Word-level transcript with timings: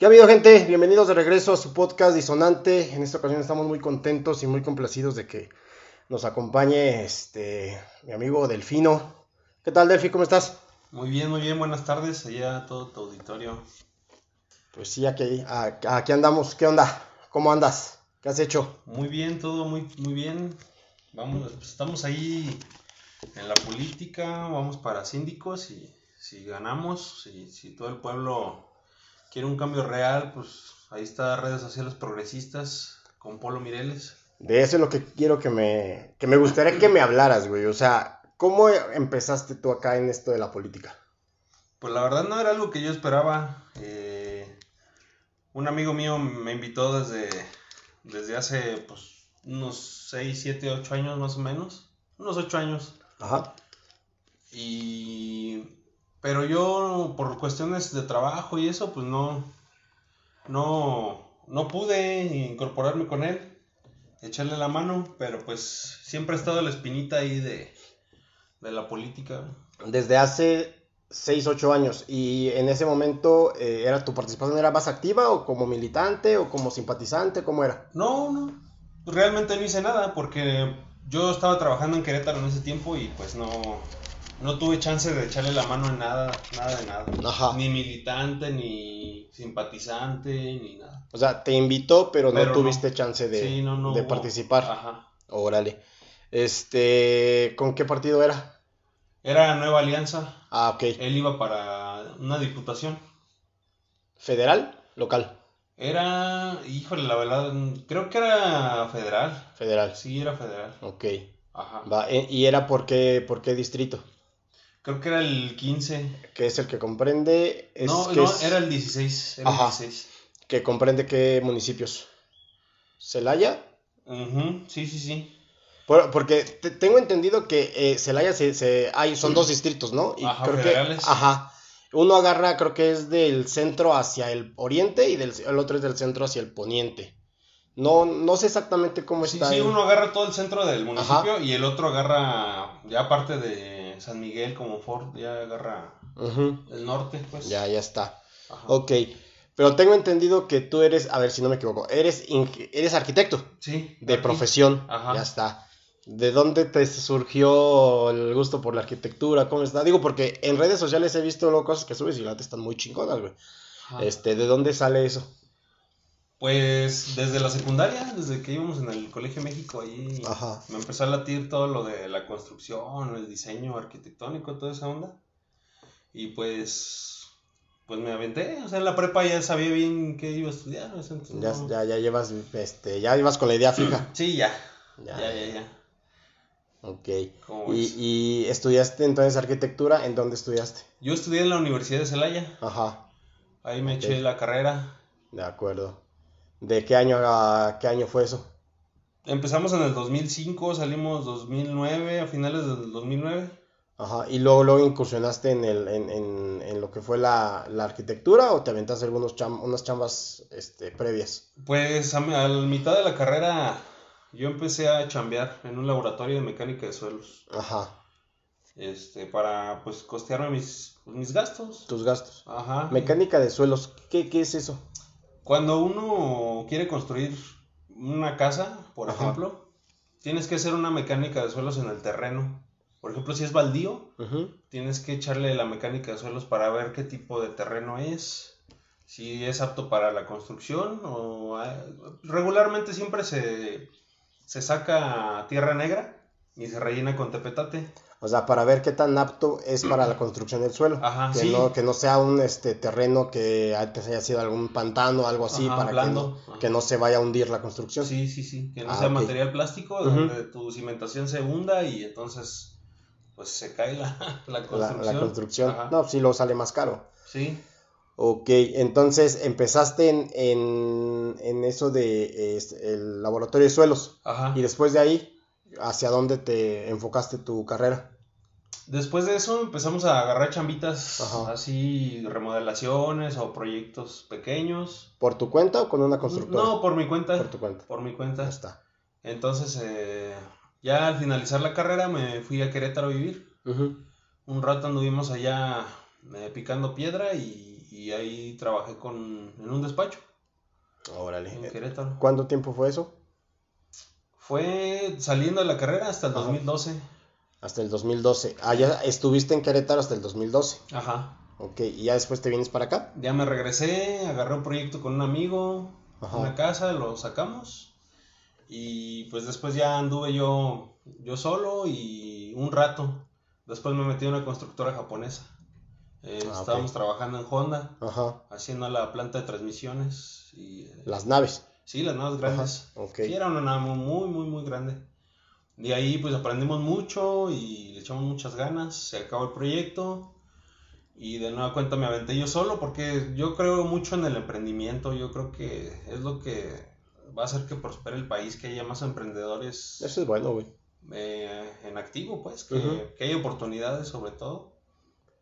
¿Qué 0.00 0.06
ha 0.06 0.08
habido, 0.08 0.26
gente? 0.26 0.64
Bienvenidos 0.64 1.08
de 1.08 1.12
regreso 1.12 1.52
a 1.52 1.58
su 1.58 1.74
podcast 1.74 2.14
Disonante. 2.14 2.94
En 2.94 3.02
esta 3.02 3.18
ocasión 3.18 3.42
estamos 3.42 3.66
muy 3.66 3.80
contentos 3.80 4.42
y 4.42 4.46
muy 4.46 4.62
complacidos 4.62 5.14
de 5.14 5.26
que 5.26 5.50
nos 6.08 6.24
acompañe 6.24 7.04
este 7.04 7.78
mi 8.04 8.12
amigo 8.12 8.48
Delfino. 8.48 9.26
¿Qué 9.62 9.72
tal, 9.72 9.88
Delfi? 9.88 10.08
¿Cómo 10.08 10.24
estás? 10.24 10.56
Muy 10.90 11.10
bien, 11.10 11.28
muy 11.28 11.42
bien. 11.42 11.58
Buenas 11.58 11.84
tardes 11.84 12.24
allá 12.24 12.56
a 12.56 12.64
todo 12.64 12.88
tu 12.92 13.00
auditorio. 13.00 13.62
Pues 14.72 14.88
sí, 14.88 15.04
aquí, 15.04 15.44
aquí 15.46 16.12
andamos. 16.12 16.54
¿Qué 16.54 16.66
onda? 16.66 17.06
¿Cómo 17.28 17.52
andas? 17.52 17.98
¿Qué 18.22 18.30
has 18.30 18.38
hecho? 18.38 18.80
Muy 18.86 19.08
bien, 19.08 19.38
todo 19.38 19.66
muy, 19.66 19.86
muy 19.98 20.14
bien. 20.14 20.56
Vamos, 21.12 21.52
pues, 21.52 21.68
estamos 21.68 22.06
ahí 22.06 22.58
en 23.36 23.48
la 23.48 23.54
política, 23.54 24.48
vamos 24.48 24.78
para 24.78 25.04
síndicos 25.04 25.70
y 25.70 25.94
si 26.18 26.46
ganamos, 26.46 27.20
si, 27.22 27.50
si 27.50 27.76
todo 27.76 27.90
el 27.90 27.96
pueblo 27.98 28.69
quiere 29.30 29.46
un 29.46 29.56
cambio 29.56 29.86
real, 29.86 30.32
pues 30.34 30.74
ahí 30.90 31.02
está 31.02 31.36
redes 31.36 31.60
sociales 31.60 31.94
progresistas 31.94 33.00
con 33.18 33.38
Polo 33.38 33.60
Mireles. 33.60 34.16
De 34.38 34.62
eso 34.62 34.76
es 34.76 34.80
lo 34.80 34.88
que 34.88 35.04
quiero 35.04 35.38
que 35.38 35.50
me, 35.50 36.14
que 36.18 36.26
me 36.26 36.36
gustaría 36.36 36.78
que 36.78 36.88
me 36.88 37.00
hablaras, 37.00 37.48
güey. 37.48 37.66
O 37.66 37.74
sea, 37.74 38.22
¿cómo 38.36 38.68
empezaste 38.68 39.54
tú 39.54 39.70
acá 39.70 39.96
en 39.96 40.08
esto 40.08 40.30
de 40.30 40.38
la 40.38 40.50
política? 40.50 40.98
Pues 41.78 41.92
la 41.92 42.02
verdad 42.02 42.24
no 42.24 42.40
era 42.40 42.50
algo 42.50 42.70
que 42.70 42.82
yo 42.82 42.90
esperaba. 42.90 43.64
Eh, 43.80 44.58
un 45.52 45.68
amigo 45.68 45.92
mío 45.92 46.18
me 46.18 46.52
invitó 46.52 46.98
desde, 46.98 47.28
desde 48.02 48.36
hace 48.36 48.78
pues, 48.88 49.26
unos 49.44 50.08
6, 50.10 50.40
7, 50.42 50.70
8 50.70 50.94
años 50.94 51.18
más 51.18 51.36
o 51.36 51.40
menos. 51.40 51.90
Unos 52.18 52.36
8 52.36 52.58
años. 52.58 52.94
Ajá. 53.18 53.54
Y 54.52 55.79
pero 56.20 56.44
yo, 56.44 57.14
por 57.16 57.38
cuestiones 57.38 57.92
de 57.94 58.02
trabajo 58.02 58.58
y 58.58 58.68
eso, 58.68 58.92
pues 58.92 59.06
no, 59.06 59.44
no, 60.48 61.26
no 61.46 61.68
pude 61.68 62.24
incorporarme 62.24 63.06
con 63.06 63.24
él, 63.24 63.58
echarle 64.22 64.56
la 64.56 64.68
mano, 64.68 65.04
pero 65.18 65.38
pues 65.44 65.98
siempre 66.02 66.36
ha 66.36 66.38
estado 66.38 66.60
la 66.62 66.70
espinita 66.70 67.16
ahí 67.16 67.40
de, 67.40 67.72
de 68.60 68.72
la 68.72 68.88
política. 68.88 69.44
Desde 69.86 70.18
hace 70.18 70.74
6, 71.10 71.46
8 71.46 71.72
años. 71.72 72.04
¿Y 72.06 72.50
en 72.50 72.68
ese 72.68 72.86
momento 72.86 73.54
eh, 73.56 73.84
era 73.86 74.04
tu 74.04 74.14
participación 74.14 74.58
era 74.58 74.70
más 74.70 74.88
activa 74.88 75.30
o 75.30 75.44
como 75.44 75.66
militante 75.66 76.36
o 76.36 76.48
como 76.48 76.70
simpatizante? 76.70 77.42
¿Cómo 77.42 77.64
era? 77.64 77.88
No, 77.94 78.30
no. 78.30 78.52
Realmente 79.06 79.56
no 79.56 79.62
hice 79.62 79.82
nada 79.82 80.14
porque 80.14 80.76
yo 81.08 81.30
estaba 81.30 81.58
trabajando 81.58 81.96
en 81.96 82.02
Querétaro 82.02 82.38
en 82.38 82.44
ese 82.44 82.60
tiempo 82.60 82.96
y 82.96 83.08
pues 83.16 83.34
no, 83.34 83.48
no 84.40 84.58
tuve 84.58 84.78
chance 84.78 85.12
de 85.12 85.26
echarle 85.26 85.52
la 85.52 85.66
mano 85.66 85.88
en 85.88 85.98
nada, 85.98 86.32
nada 86.56 86.76
de 86.76 86.86
nada. 86.86 87.52
Ni 87.56 87.68
militante, 87.68 88.50
ni 88.50 89.28
simpatizante, 89.32 90.30
ni 90.32 90.76
nada. 90.76 91.06
O 91.12 91.18
sea, 91.18 91.42
te 91.44 91.52
invitó, 91.52 92.10
pero, 92.10 92.32
no 92.32 92.52
tuviste 92.52 92.92
chance 92.94 93.28
de, 93.28 93.62
de 93.94 94.02
participar. 94.04 94.64
Ajá. 94.64 95.08
Órale. 95.28 95.80
Este, 96.30 97.54
¿con 97.56 97.74
qué 97.74 97.84
partido 97.84 98.22
era? 98.22 98.60
Era 99.22 99.56
Nueva 99.56 99.80
Alianza. 99.80 100.36
Ah, 100.50 100.70
ok. 100.70 100.82
Él 100.98 101.16
iba 101.16 101.38
para 101.38 102.14
una 102.18 102.38
diputación. 102.38 102.98
¿Federal? 104.16 104.78
¿Local? 104.96 105.36
Era, 105.76 106.60
híjole, 106.66 107.02
la 107.04 107.16
verdad, 107.16 107.52
creo 107.88 108.10
que 108.10 108.18
era 108.18 108.88
federal. 108.88 109.52
Federal. 109.54 109.96
Sí, 109.96 110.20
era 110.20 110.36
federal. 110.36 110.74
Ok. 110.80 111.04
Ajá. 111.52 111.82
Va, 111.90 112.08
eh, 112.08 112.26
¿Y 112.30 112.46
era 112.46 112.66
por 112.66 112.86
qué, 112.86 113.24
por 113.26 113.42
qué 113.42 113.54
distrito? 113.54 114.02
Creo 114.82 115.00
que 115.00 115.08
era 115.08 115.20
el 115.20 115.56
15. 115.56 116.30
Que 116.34 116.46
es 116.46 116.58
el 116.58 116.66
que 116.66 116.78
comprende. 116.78 117.70
no, 117.86 118.12
no, 118.12 118.32
era 118.42 118.58
el 118.58 118.68
16. 118.70 119.38
Era 119.38 119.50
el 119.50 119.56
16. 119.56 120.08
Que 120.46 120.62
comprende 120.62 121.06
qué 121.06 121.40
municipios. 121.44 122.08
¿Celaya? 122.98 123.64
Sí, 124.68 124.86
sí, 124.86 124.98
sí. 124.98 125.38
porque 125.86 126.42
tengo 126.80 126.98
entendido 126.98 127.46
que 127.46 127.72
eh, 127.76 127.98
Celaya 127.98 128.32
se, 128.32 128.90
hay, 128.94 129.16
son 129.16 129.34
dos 129.34 129.48
distritos, 129.48 129.92
¿no? 129.92 130.16
Y 130.18 130.24
ajá, 130.24 130.44
creo 130.44 130.96
ajá. 131.06 131.52
Uno 131.92 132.16
agarra, 132.16 132.56
creo 132.56 132.74
que 132.74 132.92
es 132.92 133.10
del 133.10 133.48
centro 133.48 133.94
hacia 133.94 134.30
el 134.30 134.52
oriente 134.56 135.08
y 135.08 135.16
del, 135.16 135.32
el 135.46 135.58
otro 135.58 135.76
es 135.76 135.82
del 135.82 135.96
centro 135.96 136.24
hacia 136.24 136.40
el 136.40 136.52
poniente. 136.52 137.16
No, 137.76 138.04
no 138.04 138.36
sé 138.36 138.46
exactamente 138.46 139.04
cómo 139.04 139.24
está. 139.24 139.48
Sí, 139.48 139.56
sí, 139.56 139.60
uno 139.60 139.82
agarra 139.82 140.12
todo 140.12 140.26
el 140.26 140.32
centro 140.32 140.66
del 140.66 140.84
municipio 140.84 141.40
y 141.40 141.52
el 141.52 141.64
otro 141.64 141.88
agarra 141.88 142.82
ya 142.88 143.08
parte 143.08 143.38
de 143.38 143.69
San 144.00 144.20
Miguel 144.20 144.54
como 144.54 144.78
Ford 144.80 145.16
ya 145.16 145.34
agarra 145.34 145.94
el 146.70 146.84
norte, 146.84 147.20
pues. 147.30 147.48
Ya, 147.48 147.66
ya 147.66 147.78
está. 147.78 148.22
Ok. 148.66 148.92
Pero 149.54 149.76
tengo 149.76 149.94
entendido 149.94 150.48
que 150.48 150.60
tú 150.60 150.82
eres, 150.82 151.08
a 151.10 151.18
ver 151.18 151.30
si 151.30 151.42
no 151.42 151.48
me 151.48 151.56
equivoco, 151.56 151.88
eres, 151.88 152.24
eres 152.72 152.94
arquitecto. 152.94 153.44
Sí. 153.58 153.96
De 154.00 154.18
profesión. 154.18 154.86
Ajá. 154.88 155.14
Ya 155.14 155.22
está. 155.22 155.66
¿De 156.06 156.32
dónde 156.32 156.64
te 156.64 156.86
surgió 156.86 158.10
el 158.10 158.34
gusto 158.34 158.60
por 158.60 158.74
la 158.74 158.80
arquitectura? 158.80 159.48
¿Cómo 159.48 159.62
está? 159.62 159.84
Digo, 159.84 160.00
porque 160.00 160.40
en 160.42 160.56
redes 160.56 160.80
sociales 160.80 161.14
he 161.14 161.20
visto 161.20 161.50
luego 161.50 161.64
cosas 161.64 161.84
que 161.84 161.94
subes 161.94 162.18
y 162.18 162.22
la 162.22 162.36
te 162.36 162.42
están 162.42 162.60
muy 162.60 162.76
chingonas, 162.76 163.20
güey. 163.20 163.32
Este, 164.00 164.34
¿de 164.34 164.46
dónde 164.46 164.72
sale 164.72 165.04
eso? 165.04 165.26
Pues 166.40 167.16
desde 167.16 167.38
la 167.38 167.50
secundaria, 167.50 168.14
desde 168.16 168.40
que 168.40 168.54
íbamos 168.54 168.78
en 168.78 168.88
el 168.88 169.10
Colegio 169.10 169.42
México, 169.42 169.82
ahí 169.82 170.22
me 170.70 170.78
empezó 170.78 171.04
a 171.04 171.08
latir 171.08 171.50
todo 171.50 171.66
lo 171.66 171.84
de 171.84 172.08
la 172.08 172.26
construcción, 172.26 173.14
el 173.14 173.28
diseño 173.28 173.76
arquitectónico, 173.76 174.56
toda 174.56 174.72
esa 174.72 174.88
onda. 174.88 175.14
Y 176.14 176.28
pues, 176.28 177.28
pues 177.84 178.00
me 178.00 178.10
aventé, 178.10 178.58
o 178.64 178.70
sea, 178.70 178.78
en 178.78 178.86
la 178.86 178.96
prepa 178.96 179.22
ya 179.26 179.42
sabía 179.42 179.70
bien 179.70 180.16
qué 180.16 180.30
iba 180.30 180.48
a 180.48 180.52
estudiar. 180.52 180.90
ya, 181.42 181.52
ya, 181.68 181.84
ya, 181.84 181.98
llevas, 181.98 182.32
este, 182.54 183.02
ya 183.02 183.18
ibas 183.18 183.36
con 183.36 183.48
la 183.48 183.56
idea 183.56 183.74
fija. 183.74 184.08
Sí, 184.14 184.34
ya, 184.34 184.50
ya, 185.04 185.20
ya, 185.20 185.34
ya. 185.34 185.46
ya. 185.46 185.72
Ok. 186.80 187.08
¿Y, 187.68 187.94
¿Y, 187.98 188.46
estudiaste 188.46 189.04
entonces 189.04 189.36
arquitectura? 189.36 190.06
¿En 190.06 190.14
dónde 190.14 190.36
estudiaste? 190.36 190.80
Yo 191.02 191.12
estudié 191.12 191.42
en 191.42 191.50
la 191.50 191.58
Universidad 191.58 192.00
de 192.00 192.06
Celaya. 192.06 192.58
Ajá. 192.62 193.10
Ahí 193.62 193.82
me 193.82 193.96
eché 193.96 194.22
la 194.22 194.38
carrera. 194.38 194.96
De 195.32 195.42
acuerdo. 195.42 196.08
¿De 196.60 196.84
qué 196.84 196.94
año 196.94 197.18
a 197.18 197.78
qué 197.80 197.88
año 197.88 198.06
fue 198.06 198.24
eso? 198.24 198.46
Empezamos 199.24 199.72
en 199.72 199.82
el 199.82 199.94
2005, 199.94 200.74
salimos 200.74 201.24
2009, 201.24 202.20
a 202.20 202.26
finales 202.26 202.66
del 202.66 202.92
2009. 202.92 203.50
Ajá, 203.96 204.26
y 204.30 204.38
luego, 204.38 204.64
luego 204.64 204.86
incursionaste 204.86 205.50
en, 205.50 205.64
el, 205.64 205.86
en, 205.88 206.08
en, 206.08 206.62
en 206.62 206.80
lo 206.80 206.90
que 206.90 207.02
fue 207.02 207.18
la, 207.18 207.66
la, 207.68 207.84
arquitectura 207.84 208.52
o 208.52 208.62
te 208.62 208.70
aventaste 208.70 209.04
algunos 209.04 209.34
unas 209.40 209.84
chambas 209.84 210.46
este, 210.50 210.90
previas? 210.90 211.52
Pues 211.66 212.14
a, 212.14 212.20
la 212.20 212.66
mitad 212.66 212.96
de 212.96 213.04
la 213.04 213.14
carrera 213.14 213.76
yo 214.32 214.48
empecé 214.48 214.88
a 214.88 215.06
chambear 215.06 215.60
en 215.64 215.78
un 215.78 215.86
laboratorio 215.86 216.36
de 216.36 216.40
mecánica 216.40 216.86
de 216.86 216.94
suelos. 216.94 217.46
Ajá. 217.50 217.90
Este, 218.76 219.26
para 219.26 219.82
pues 219.84 220.02
costearme 220.02 220.48
mis, 220.48 220.96
mis 221.04 221.34
gastos. 221.34 221.86
Tus 221.86 222.02
gastos. 222.02 222.44
Ajá. 222.46 222.88
Mecánica 222.90 223.38
de 223.38 223.50
suelos, 223.50 223.92
¿qué, 224.08 224.30
qué 224.30 224.40
es 224.40 224.54
eso? 224.54 224.78
Cuando 225.44 225.78
uno 225.78 226.66
quiere 226.68 226.86
construir 226.86 227.36
una 227.88 228.36
casa, 228.36 228.86
por 228.94 229.08
ejemplo, 229.10 229.68
tienes 230.20 230.46
que 230.46 230.56
hacer 230.56 230.74
una 230.74 230.90
mecánica 230.90 231.42
de 231.44 231.50
suelos 231.50 231.78
en 231.78 231.88
el 231.88 232.02
terreno. 232.02 232.62
Por 233.00 233.12
ejemplo, 233.12 233.34
si 233.34 233.44
es 233.44 233.52
baldío, 233.52 234.10
tienes 234.68 235.00
que 235.00 235.14
echarle 235.14 235.54
la 235.54 235.64
mecánica 235.64 236.12
de 236.12 236.18
suelos 236.18 236.44
para 236.44 236.70
ver 236.70 236.92
qué 236.92 237.02
tipo 237.02 237.40
de 237.40 237.48
terreno 237.48 237.98
es, 237.98 238.60
si 239.06 239.44
es 239.44 239.60
apto 239.60 239.88
para 239.88 240.12
la 240.12 240.26
construcción 240.26 241.00
o 241.02 241.56
ah, 241.56 241.84
regularmente 242.22 242.92
siempre 242.92 243.24
se, 243.24 243.88
se 244.46 244.62
saca 244.62 245.46
tierra 245.48 245.74
negra 245.74 246.16
y 246.54 246.66
se 246.66 246.78
rellena 246.78 247.16
con 247.16 247.30
tepetate. 247.30 247.92
O 248.22 248.28
sea, 248.28 248.44
para 248.44 248.64
ver 248.64 248.82
qué 248.82 248.92
tan 248.92 249.16
apto 249.16 249.60
es 249.64 249.82
para 249.82 250.06
la 250.06 250.18
construcción 250.18 250.60
del 250.60 250.72
suelo. 250.72 251.00
Ajá, 251.02 251.32
que, 251.32 251.46
no, 251.46 251.72
que 251.72 251.82
no 251.82 251.94
sea 251.94 252.18
un 252.18 252.38
este 252.42 252.74
terreno 252.74 253.30
que 253.30 253.74
antes 253.74 254.06
haya 254.08 254.20
sido 254.20 254.40
algún 254.40 254.68
pantano 254.68 255.22
o 255.22 255.26
algo 255.26 255.46
así 255.46 255.66
para 255.66 255.90
que 256.04 256.10
no, 256.10 256.36
que 256.60 256.68
no, 256.68 256.82
se 256.82 256.98
vaya 256.98 257.16
a 257.16 257.20
hundir 257.20 257.48
la 257.48 257.62
construcción. 257.62 258.04
Sí, 258.04 258.28
sí, 258.28 258.42
sí. 258.42 258.72
Que 258.74 258.84
no 258.84 258.90
ah, 258.90 258.96
sea 258.98 259.08
material 259.08 259.52
plástico 259.52 260.04
donde 260.04 260.44
tu 260.44 260.70
cimentación 260.70 261.28
se 261.28 261.40
hunda 261.40 261.82
y 261.84 262.04
entonces 262.04 262.78
pues 263.34 263.48
se 263.48 263.74
cae 263.74 263.96
la, 263.96 264.42
la 264.48 264.66
construcción. 264.66 265.14
La, 265.14 265.18
construcción. 265.18 265.76
No, 265.90 266.06
sí 266.06 266.20
lo 266.20 266.34
sale 266.34 266.54
más 266.54 266.72
caro. 266.72 267.06
Sí. 267.24 267.58
Ok, 268.16 268.50
entonces 268.50 269.44
empezaste 269.44 270.10
en, 270.10 270.30
en, 270.34 271.36
en 271.40 271.64
eso 271.64 271.88
de 271.90 272.58
el 272.82 273.22
laboratorio 273.22 273.66
de 273.66 273.70
suelos. 273.70 274.20
Ajá. 274.24 274.52
Y 274.54 274.60
después 274.60 274.92
de 274.92 274.98
ahí 274.98 275.39
¿Hacia 275.78 276.10
dónde 276.10 276.38
te 276.38 276.88
enfocaste 276.88 277.38
tu 277.38 277.64
carrera? 277.64 278.10
Después 278.86 279.24
de 279.24 279.36
eso 279.36 279.60
empezamos 279.62 280.04
a 280.04 280.20
agarrar 280.20 280.50
chambitas 280.50 281.20
así, 281.48 282.24
remodelaciones 282.26 283.36
o 283.36 283.52
proyectos 283.52 284.26
pequeños. 284.28 285.14
¿Por 285.20 285.36
tu 285.36 285.48
cuenta 285.48 285.82
o 285.82 285.88
con 285.88 286.02
una 286.02 286.18
constructora? 286.18 286.64
No, 286.64 286.80
por 286.80 286.96
mi 286.96 287.06
cuenta. 287.06 287.36
Por 287.36 287.50
tu 287.50 287.60
cuenta. 287.60 287.84
Por 287.86 288.00
mi 288.00 288.14
cuenta. 288.14 288.42
Ya 288.42 288.48
está. 288.48 288.82
Entonces, 289.22 289.80
eh, 289.80 290.34
ya 290.82 291.06
al 291.06 291.18
finalizar 291.18 291.60
la 291.60 291.72
carrera 291.72 292.08
me 292.08 292.40
fui 292.40 292.62
a 292.62 292.72
Querétaro 292.72 293.08
a 293.08 293.10
vivir. 293.10 293.48
Un 293.64 294.62
rato 294.62 294.88
anduvimos 294.88 295.30
allá 295.30 295.86
eh, 296.34 296.50
picando 296.52 296.94
piedra 296.96 297.34
y, 297.34 297.86
y 297.92 298.10
ahí 298.10 298.56
trabajé 298.56 298.96
con, 298.96 299.52
en 299.56 299.70
un 299.70 299.82
despacho. 299.82 300.18
Órale. 301.16 301.52
En 301.54 301.70
Querétaro. 301.70 302.16
¿Cuánto 302.18 302.48
tiempo 302.48 302.74
fue 302.74 302.88
eso? 302.88 303.19
Fue 304.40 305.16
saliendo 305.18 305.60
de 305.60 305.66
la 305.66 305.76
carrera 305.76 306.08
hasta 306.08 306.28
el 306.28 306.32
2012. 306.32 307.00
Hasta 307.60 307.82
el 307.82 307.90
2012. 307.90 308.56
Ah, 308.62 308.74
ya 308.74 309.02
estuviste 309.04 309.54
en 309.54 309.62
Querétaro 309.62 310.00
hasta 310.00 310.14
el 310.14 310.22
2012. 310.22 310.80
Ajá. 310.92 311.36
Ok, 311.58 311.80
¿y 311.80 312.04
ya 312.04 312.14
después 312.14 312.40
te 312.40 312.48
vienes 312.48 312.70
para 312.70 312.86
acá? 312.86 313.12
Ya 313.20 313.34
me 313.34 313.44
regresé, 313.44 314.26
agarré 314.26 314.54
un 314.54 314.62
proyecto 314.62 315.02
con 315.02 315.14
un 315.14 315.20
amigo, 315.20 315.92
una 316.32 316.54
casa, 316.54 316.92
lo 316.92 317.16
sacamos. 317.18 317.94
Y 318.66 319.24
pues 319.24 319.46
después 319.46 319.74
ya 319.74 319.98
anduve 319.98 320.32
yo, 320.32 320.96
yo 321.22 321.36
solo 321.36 321.86
y 321.86 322.54
un 322.56 322.72
rato. 322.72 323.12
Después 323.66 323.94
me 323.94 324.04
metí 324.04 324.24
en 324.24 324.34
una 324.34 324.44
constructora 324.44 324.94
japonesa. 324.94 325.42
Eh, 326.22 326.42
ah, 326.50 326.58
estábamos 326.60 326.92
trabajando 326.92 327.38
en 327.38 327.46
Honda, 327.48 327.96
haciendo 328.50 328.88
la 328.88 329.12
planta 329.12 329.40
de 329.40 329.46
transmisiones. 329.46 330.48
Y, 330.54 330.86
eh, 330.86 331.02
las 331.04 331.26
naves. 331.26 331.66
Sí, 331.90 332.04
las 332.04 332.14
naves 332.14 332.38
grandes. 332.38 332.92
Sí, 333.16 333.34
era 333.34 333.48
una 333.48 333.60
nave 333.60 333.96
muy, 333.96 334.28
muy, 334.28 334.46
muy 334.46 334.64
grande. 334.64 334.94
De 335.76 335.92
ahí 335.92 336.18
pues 336.18 336.32
aprendimos 336.32 336.78
mucho 336.78 337.50
y 337.50 337.94
le 337.94 337.98
echamos 337.98 338.22
muchas 338.22 338.54
ganas. 338.54 338.94
Se 338.94 339.16
acabó 339.16 339.46
el 339.46 339.50
proyecto. 339.50 340.32
Y 341.16 341.38
de 341.38 341.50
nueva 341.50 341.74
cuenta 341.74 341.96
me 341.96 342.06
aventé 342.06 342.38
yo 342.38 342.46
solo 342.46 342.78
porque 342.78 343.32
yo 343.34 343.56
creo 343.56 343.82
mucho 343.82 344.14
en 344.14 344.24
el 344.24 344.36
emprendimiento. 344.36 345.14
Yo 345.14 345.32
creo 345.32 345.50
que 345.50 345.88
es 346.06 346.20
lo 346.20 346.38
que 346.38 346.70
va 347.36 347.42
a 347.42 347.46
hacer 347.46 347.66
que 347.66 347.74
prospere 347.74 348.14
el 348.14 348.28
país, 348.28 348.54
que 348.54 348.68
haya 348.68 348.84
más 348.84 349.02
emprendedores. 349.02 350.00
Eso 350.00 350.20
es 350.20 350.26
bueno, 350.28 350.52
güey. 350.52 350.66
Eh, 351.10 351.72
en 351.82 351.98
activo, 351.98 352.40
pues, 352.44 352.62
que, 352.62 353.16
que 353.18 353.24
haya 353.24 353.38
oportunidades 353.38 354.06
sobre 354.06 354.30
todo 354.30 354.79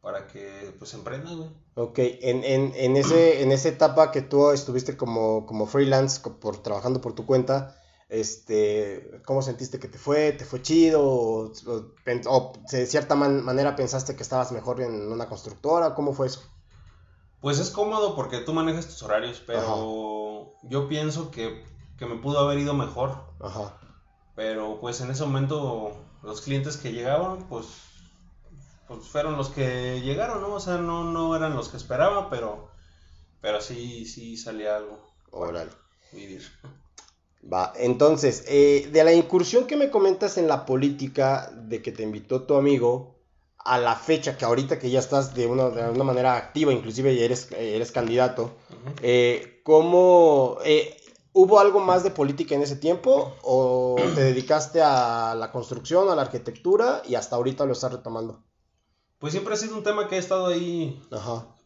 para 0.09 0.27
que 0.27 0.75
pues 0.79 0.95
emprendas, 0.95 1.37
güey. 1.37 1.51
Ok, 1.75 1.99
en, 1.99 2.43
en, 2.43 2.73
en, 2.75 2.97
ese, 2.97 3.43
en 3.43 3.53
esa 3.53 3.69
etapa 3.69 4.11
que 4.11 4.23
tú 4.23 4.53
estuviste 4.53 4.97
como, 4.97 5.45
como 5.45 5.67
freelance, 5.67 6.23
por, 6.31 6.63
trabajando 6.63 7.03
por 7.03 7.13
tu 7.13 7.27
cuenta, 7.27 7.77
este, 8.09 9.21
¿cómo 9.27 9.43
sentiste 9.43 9.79
que 9.79 9.87
te 9.87 9.99
fue? 9.99 10.33
¿Te 10.33 10.47
fue 10.47 10.63
chido? 10.63 11.03
¿O, 11.05 11.53
de 12.73 12.87
cierta 12.87 13.17
manera 13.17 13.77
pensaste 13.77 14.17
que 14.17 14.23
estabas 14.23 14.51
mejor 14.51 14.81
en 14.81 15.13
una 15.13 15.29
constructora? 15.29 15.95
¿Cómo 15.95 16.15
fue 16.15 16.29
eso? 16.29 16.41
Pues 17.43 17.59
es 17.59 17.69
cómodo 17.69 18.17
porque 18.17 18.39
tú 18.39 18.55
manejas 18.55 18.87
tus 18.87 19.03
horarios, 19.03 19.43
pero 19.47 20.55
yo 20.63 20.89
pienso 20.89 21.31
que, 21.31 21.67
que, 21.99 22.07
me 22.07 22.17
pudo 22.17 22.39
haber 22.39 22.61
ido 22.61 22.73
mejor. 22.73 23.25
Ajá. 23.41 23.79
Pero 24.35 24.81
pues 24.81 25.03
en 25.03 25.11
ese 25.11 25.27
momento 25.27 25.99
los 26.23 26.41
clientes 26.41 26.79
que 26.79 26.93
llegaban, 26.93 27.47
pues 27.51 27.67
pues 28.89 29.07
fueron 29.07 29.37
los 29.37 29.51
que 29.51 30.01
llegaron, 30.01 30.41
¿no? 30.41 30.55
O 30.55 30.61
sea, 30.61 30.79
no, 30.79 31.05
no 31.05 31.37
eran 31.37 31.55
los 31.55 31.69
que 31.69 31.77
esperaba, 31.77 32.31
pero, 32.31 32.71
pero 33.41 33.61
sí, 33.61 34.07
sí 34.07 34.37
salía 34.37 34.77
algo. 34.77 34.99
Órale. 35.31 35.71
Vivir. 36.13 36.43
Va, 37.53 37.73
entonces, 37.77 38.45
eh, 38.49 38.89
de 38.91 39.05
la 39.05 39.13
incursión 39.13 39.67
que 39.67 39.77
me 39.77 39.91
comentas 39.91 40.39
en 40.39 40.49
la 40.49 40.67
política, 40.67 41.51
de 41.55 41.81
que 41.83 41.93
te 41.93 42.03
invitó 42.03 42.43
tu 42.43 42.57
amigo, 42.57 43.19
a 43.59 43.79
la 43.79 43.95
fecha 43.95 44.37
que 44.37 44.45
ahorita 44.45 44.79
que 44.79 44.91
ya 44.91 44.99
estás 44.99 45.35
de 45.35 45.47
una, 45.47 45.69
de 45.69 45.91
una 45.91 46.05
manera 46.05 46.37
activa, 46.37 46.73
inclusive 46.73 47.25
eres, 47.25 47.51
eres 47.53 47.93
candidato, 47.93 48.53
eh, 49.03 49.61
¿cómo 49.63 50.59
eh, 50.65 50.97
hubo 51.33 51.61
algo 51.61 51.81
más 51.81 52.03
de 52.03 52.11
política 52.11 52.55
en 52.55 52.63
ese 52.63 52.77
tiempo 52.77 53.35
o 53.43 53.97
te 54.15 54.23
dedicaste 54.23 54.81
a 54.83 55.35
la 55.37 55.53
construcción, 55.53 56.09
a 56.09 56.17
la 56.17 56.23
arquitectura 56.23 57.03
y 57.07 57.15
hasta 57.15 57.37
ahorita 57.37 57.67
lo 57.67 57.73
estás 57.73 57.93
retomando? 57.93 58.43
Pues 59.19 59.33
siempre 59.33 59.55
ha 59.55 59.57
sido 59.57 59.77
un 59.77 59.83
tema 59.83 60.09
que 60.09 60.15
ha 60.15 60.19
estado 60.19 60.47
ahí 60.47 61.03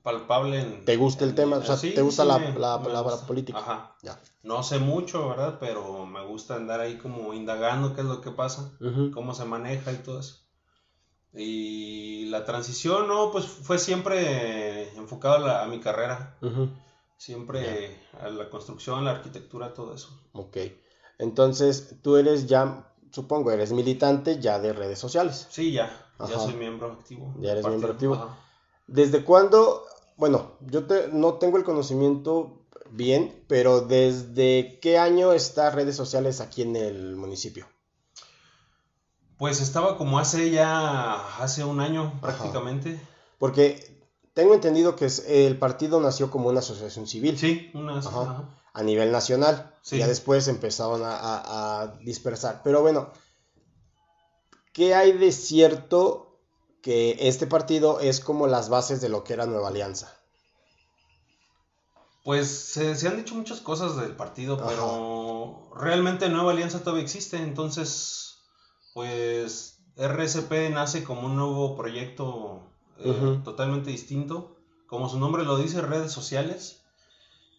palpable. 0.03 0.61
En, 0.61 0.85
¿Te 0.85 0.97
gusta 0.97 1.25
el 1.25 1.35
tema? 1.35 1.59
O 1.59 1.63
sea, 1.63 1.77
¿te 1.77 2.01
gusta 2.01 2.25
la, 2.25 2.39
la, 2.39 3.27
política? 3.27 3.59
Ajá. 3.59 3.97
Ya. 4.03 4.19
No 4.43 4.63
sé 4.63 4.79
mucho, 4.79 5.29
¿verdad? 5.29 5.59
Pero 5.61 6.07
me 6.07 6.25
gusta 6.25 6.57
andar 6.57 6.81
ahí 6.81 6.99
como 6.99 7.35
indagando 7.35 7.95
qué 7.95 8.01
es 8.01 8.07
lo 8.07 8.21
que 8.21 8.31
pasa, 8.31 8.73
cómo 9.13 9.35
se 9.35 9.45
maneja 9.45 9.93
y 9.93 9.97
todo 9.97 10.21
eso. 10.21 10.43
Y 11.35 12.27
la 12.27 12.45
transición, 12.45 13.09
no, 13.09 13.31
pues 13.31 13.47
fue 13.47 13.79
siempre 13.79 14.95
enfocado 14.97 15.47
a, 15.47 15.67
mi 15.67 15.81
carrera. 15.81 16.37
Siempre 17.17 18.01
a 18.21 18.29
la 18.29 18.51
construcción, 18.51 19.05
la 19.05 19.13
arquitectura, 19.13 19.73
todo 19.73 19.95
eso. 19.95 20.09
Ok. 20.33 20.57
Entonces, 21.19 21.97
tú 22.03 22.17
eres 22.17 22.47
ya, 22.47 22.93
supongo, 23.13 23.53
eres 23.53 23.73
militante 23.73 24.41
ya 24.41 24.59
de 24.59 24.73
redes 24.73 24.99
sociales. 24.99 25.47
Sí, 25.51 25.73
ya. 25.73 26.12
Ya 26.29 26.39
soy 26.39 26.55
miembro 26.55 26.93
activo. 26.93 27.35
Ya 27.41 27.53
eres 27.53 27.67
miembro 27.67 27.93
activo. 27.93 28.37
¿Desde 28.87 29.25
cuándo? 29.25 29.85
Bueno, 30.17 30.53
yo 30.61 30.85
te, 30.87 31.09
no 31.09 31.35
tengo 31.35 31.57
el 31.57 31.65
conocimiento 31.65 32.67
bien, 32.91 33.45
pero 33.49 33.81
¿desde 33.81 34.79
qué 34.81 34.99
año 34.99 35.33
está 35.33 35.71
redes 35.71 35.97
sociales 35.97 36.41
aquí 36.41 36.63
en 36.63 36.77
el 36.77 37.17
municipio? 37.17 37.67
Pues 39.39 39.61
estaba 39.61 39.97
como 39.97 40.19
hace 40.19 40.51
ya, 40.51 41.39
hace 41.39 41.65
un 41.65 41.81
año 41.81 42.13
prácticamente. 42.21 43.01
Porque 43.39 44.05
tengo 44.35 44.55
entendido 44.55 44.95
que 44.95 45.09
el 45.27 45.59
partido 45.59 46.01
nació 46.01 46.31
como 46.31 46.49
una 46.49 46.61
asociación 46.61 47.07
civil. 47.07 47.37
Sí, 47.39 47.71
una 47.75 47.99
asociación. 47.99 48.49
A 48.75 48.83
nivel 48.83 49.11
nacional. 49.11 49.75
Sí. 49.83 49.99
Ya 49.99 50.07
después 50.07 50.47
empezaron 50.49 51.03
a 51.05 51.99
dispersar. 52.03 52.63
Pero 52.63 52.83
bueno, 52.83 53.11
¿Qué 54.73 54.95
hay 54.95 55.13
de 55.13 55.33
cierto 55.33 56.39
que 56.83 57.17
este 57.21 57.47
partido 57.47 58.01
es 58.01 58.21
como 58.21 58.47
las 58.47 58.69
bases 58.69 59.01
de 59.01 59.09
lo 59.09 59.23
que 59.23 59.35
era 59.35 59.47
Nueva 59.47 59.69
Alianza? 59.69 60.13
Pues 62.25 62.49
se, 62.49 63.09
han 63.09 63.17
dicho 63.17 63.35
muchas 63.35 63.61
cosas 63.61 63.97
del 63.97 64.15
partido, 64.15 64.57
pero 64.65 65.71
realmente 65.75 66.29
Nueva 66.29 66.53
Alianza 66.53 66.81
todavía 66.81 67.03
existe, 67.03 67.37
entonces, 67.37 68.39
pues 68.95 69.79
RSP 69.97 70.71
nace 70.71 71.03
como 71.03 71.27
un 71.27 71.37
nuevo 71.37 71.77
proyecto 71.77 72.63
eh, 72.99 73.41
totalmente 73.45 73.91
distinto, 73.91 74.57
como 74.87 75.09
su 75.09 75.19
nombre 75.19 75.45
lo 75.45 75.57
dice, 75.57 75.81
redes 75.81 76.13
sociales. 76.13 76.82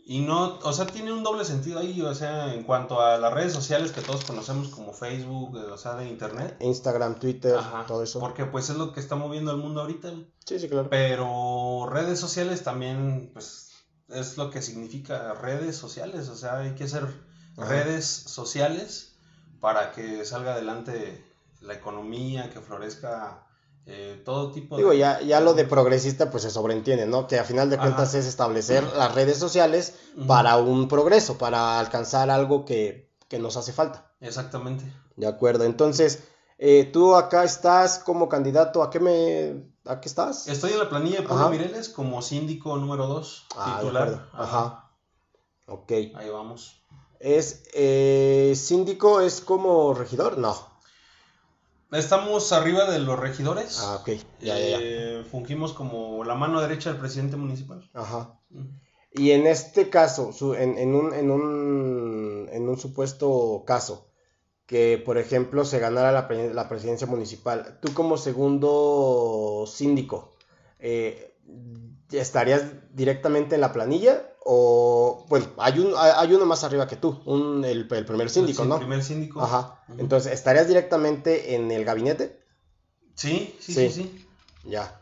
Y 0.05 0.19
no, 0.19 0.59
o 0.59 0.73
sea, 0.73 0.85
tiene 0.85 1.13
un 1.13 1.23
doble 1.23 1.45
sentido 1.45 1.79
ahí, 1.79 2.01
o 2.01 2.13
sea, 2.13 2.53
en 2.53 2.63
cuanto 2.63 2.99
a 2.99 3.17
las 3.17 3.33
redes 3.33 3.53
sociales 3.53 3.93
que 3.93 4.01
todos 4.01 4.25
conocemos 4.25 4.67
como 4.67 4.91
Facebook, 4.91 5.55
o 5.55 5.77
sea, 5.77 5.95
de 5.95 6.09
internet. 6.09 6.57
Instagram, 6.59 7.19
Twitter, 7.19 7.57
todo 7.87 8.03
eso. 8.03 8.19
Porque 8.19 8.43
pues 8.45 8.69
es 8.69 8.75
lo 8.75 8.91
que 8.91 8.99
está 8.99 9.15
moviendo 9.15 9.51
el 9.51 9.57
mundo 9.57 9.79
ahorita. 9.79 10.11
Sí, 10.45 10.59
sí, 10.59 10.67
claro. 10.67 10.89
Pero 10.89 11.87
redes 11.89 12.19
sociales 12.19 12.63
también, 12.63 13.29
pues, 13.33 13.71
es 14.09 14.35
lo 14.37 14.49
que 14.49 14.61
significa 14.61 15.33
redes 15.35 15.77
sociales, 15.77 16.27
o 16.27 16.35
sea, 16.35 16.59
hay 16.59 16.75
que 16.75 16.83
hacer 16.83 17.07
redes 17.55 18.05
sociales 18.05 19.15
para 19.61 19.93
que 19.93 20.25
salga 20.25 20.53
adelante 20.53 21.25
la 21.61 21.75
economía, 21.75 22.49
que 22.49 22.59
florezca 22.59 23.47
eh, 23.85 24.21
todo 24.23 24.51
tipo 24.51 24.77
Digo, 24.77 24.93
ya, 24.93 25.19
ya 25.21 25.41
lo 25.41 25.53
de 25.53 25.65
progresista 25.65 26.31
pues 26.31 26.43
se 26.43 26.49
sobreentiende, 26.49 27.05
¿no? 27.05 27.27
Que 27.27 27.39
a 27.39 27.43
final 27.43 27.69
de 27.69 27.77
cuentas 27.77 28.13
es 28.13 28.25
establecer 28.25 28.83
las 28.95 29.13
redes 29.13 29.37
sociales 29.37 29.95
para 30.25 30.57
un 30.57 30.87
progreso, 30.87 31.37
para 31.37 31.79
alcanzar 31.79 32.29
algo 32.29 32.65
que, 32.65 33.11
nos 33.39 33.57
hace 33.57 33.73
falta. 33.73 34.11
Exactamente. 34.21 34.85
De 35.15 35.25
acuerdo, 35.25 35.63
entonces, 35.63 36.23
eh, 36.59 36.87
tú 36.93 37.15
acá 37.15 37.43
estás 37.43 37.97
como 37.97 38.29
candidato, 38.29 38.83
¿a 38.83 38.89
qué 38.89 38.99
me... 38.99 39.73
¿A 39.85 39.99
qué 39.99 40.07
estás? 40.07 40.47
Estoy 40.47 40.71
en 40.71 40.79
la 40.79 40.87
planilla 40.87 41.21
de 41.21 41.27
Pablo 41.27 41.49
Mireles 41.49 41.89
como 41.89 42.21
síndico 42.21 42.77
número 42.77 43.07
2, 43.07 43.47
ah, 43.57 43.79
titular. 43.81 44.29
Ajá. 44.31 44.91
Ok. 45.67 45.91
Ahí 45.91 46.29
vamos. 46.31 46.83
¿Es 47.19 47.63
eh, 47.73 48.53
síndico, 48.55 49.19
es 49.19 49.41
como 49.41 49.93
regidor? 49.93 50.37
No. 50.37 50.72
Estamos 51.93 52.51
arriba 52.51 52.89
de 52.89 52.99
los 52.99 53.19
regidores. 53.19 53.79
Ah, 53.81 53.99
ok. 54.01 54.09
Ya, 54.41 54.57
ya, 54.57 54.69
ya. 54.69 54.77
Eh, 54.81 55.25
fungimos 55.29 55.73
como 55.73 56.23
la 56.23 56.35
mano 56.35 56.61
derecha 56.61 56.89
del 56.91 56.99
presidente 56.99 57.37
municipal. 57.37 57.89
Ajá. 57.93 58.39
Y 59.11 59.31
en 59.31 59.45
este 59.45 59.89
caso, 59.89 60.33
en, 60.55 60.77
en, 60.77 60.95
un, 60.95 61.13
en, 61.13 61.29
un, 61.29 62.49
en 62.51 62.67
un 62.67 62.77
supuesto 62.77 63.63
caso, 63.65 64.09
que 64.65 65.01
por 65.03 65.17
ejemplo 65.17 65.65
se 65.65 65.79
ganara 65.79 66.11
la, 66.11 66.27
la 66.53 66.69
presidencia 66.69 67.05
municipal, 67.05 67.79
tú 67.81 67.93
como 67.93 68.17
segundo 68.17 69.65
síndico, 69.67 70.35
eh, 70.79 71.37
¿estarías 72.19 72.63
directamente 72.93 73.55
en 73.55 73.61
la 73.61 73.73
planilla? 73.73 74.29
O, 74.45 75.25
bueno, 75.29 75.47
hay, 75.57 75.79
un, 75.79 75.93
hay 75.95 76.33
uno 76.33 76.45
más 76.45 76.63
arriba 76.63 76.87
que 76.87 76.97
tú, 76.97 77.21
un, 77.25 77.63
el, 77.63 77.87
primer 77.87 78.29
síndico, 78.29 78.65
¿no? 78.65 78.75
El 78.75 78.81
primer 78.81 79.03
síndico. 79.03 79.41
Ajá. 79.41 79.83
Entonces, 79.97 80.33
¿estarías 80.33 80.67
directamente 80.67 81.55
en 81.55 81.71
el 81.71 81.85
gabinete? 81.85 82.43
Sí, 83.15 83.55
sí, 83.59 83.73
sí, 83.73 83.89
sí. 83.89 84.27
Ya. 84.65 84.99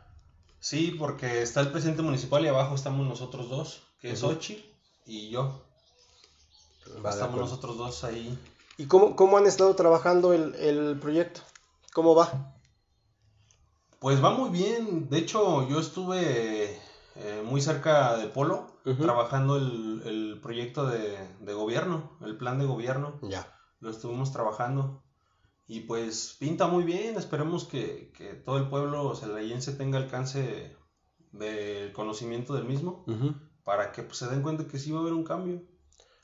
Sí, 0.59 0.95
porque 0.97 1.41
está 1.41 1.61
el 1.61 1.71
presidente 1.71 2.03
municipal 2.03 2.45
y 2.45 2.49
abajo 2.49 2.75
estamos 2.75 3.07
nosotros 3.07 3.49
dos, 3.49 3.81
que 3.99 4.11
es 4.11 4.23
Ochi 4.23 4.63
y 5.05 5.29
yo. 5.29 5.63
estamos 7.09 7.39
nosotros 7.39 7.77
dos 7.77 8.03
ahí. 8.03 8.37
¿Y 8.77 8.85
cómo, 8.85 9.15
cómo 9.15 9.37
han 9.37 9.47
estado 9.47 9.75
trabajando 9.75 10.33
el, 10.33 10.53
el 10.55 10.99
proyecto? 10.99 11.41
¿Cómo 11.93 12.15
va? 12.15 12.55
Pues 13.99 14.23
va 14.23 14.31
muy 14.31 14.49
bien. 14.49 15.09
De 15.09 15.17
hecho, 15.17 15.67
yo 15.67 15.79
estuve 15.79 16.79
eh, 17.15 17.43
muy 17.45 17.61
cerca 17.61 18.17
de 18.17 18.27
Polo, 18.27 18.67
trabajando 18.99 19.57
el, 19.57 20.01
el 20.05 20.39
proyecto 20.41 20.85
de, 20.85 21.17
de, 21.39 21.53
gobierno, 21.53 22.17
el 22.21 22.37
plan 22.37 22.59
de 22.59 22.65
gobierno. 22.65 23.19
Ya. 23.23 23.47
Lo 23.79 23.89
estuvimos 23.89 24.31
trabajando. 24.31 25.03
Y 25.67 25.81
pues 25.81 26.35
pinta 26.39 26.67
muy 26.67 26.83
bien, 26.83 27.15
esperemos 27.15 27.65
que, 27.65 28.11
que 28.17 28.33
todo 28.33 28.57
el 28.57 28.67
pueblo 28.69 29.15
celayense 29.15 29.73
tenga 29.73 29.97
alcance 29.97 30.75
del 31.31 31.93
conocimiento 31.93 32.53
del 32.53 32.65
mismo, 32.65 33.05
para 33.63 33.91
que 33.91 34.03
pues, 34.03 34.17
se 34.17 34.27
den 34.27 34.41
cuenta 34.41 34.67
que 34.67 34.79
sí 34.79 34.91
va 34.91 34.99
a 34.99 35.01
haber 35.01 35.13
un 35.13 35.23
cambio. 35.23 35.63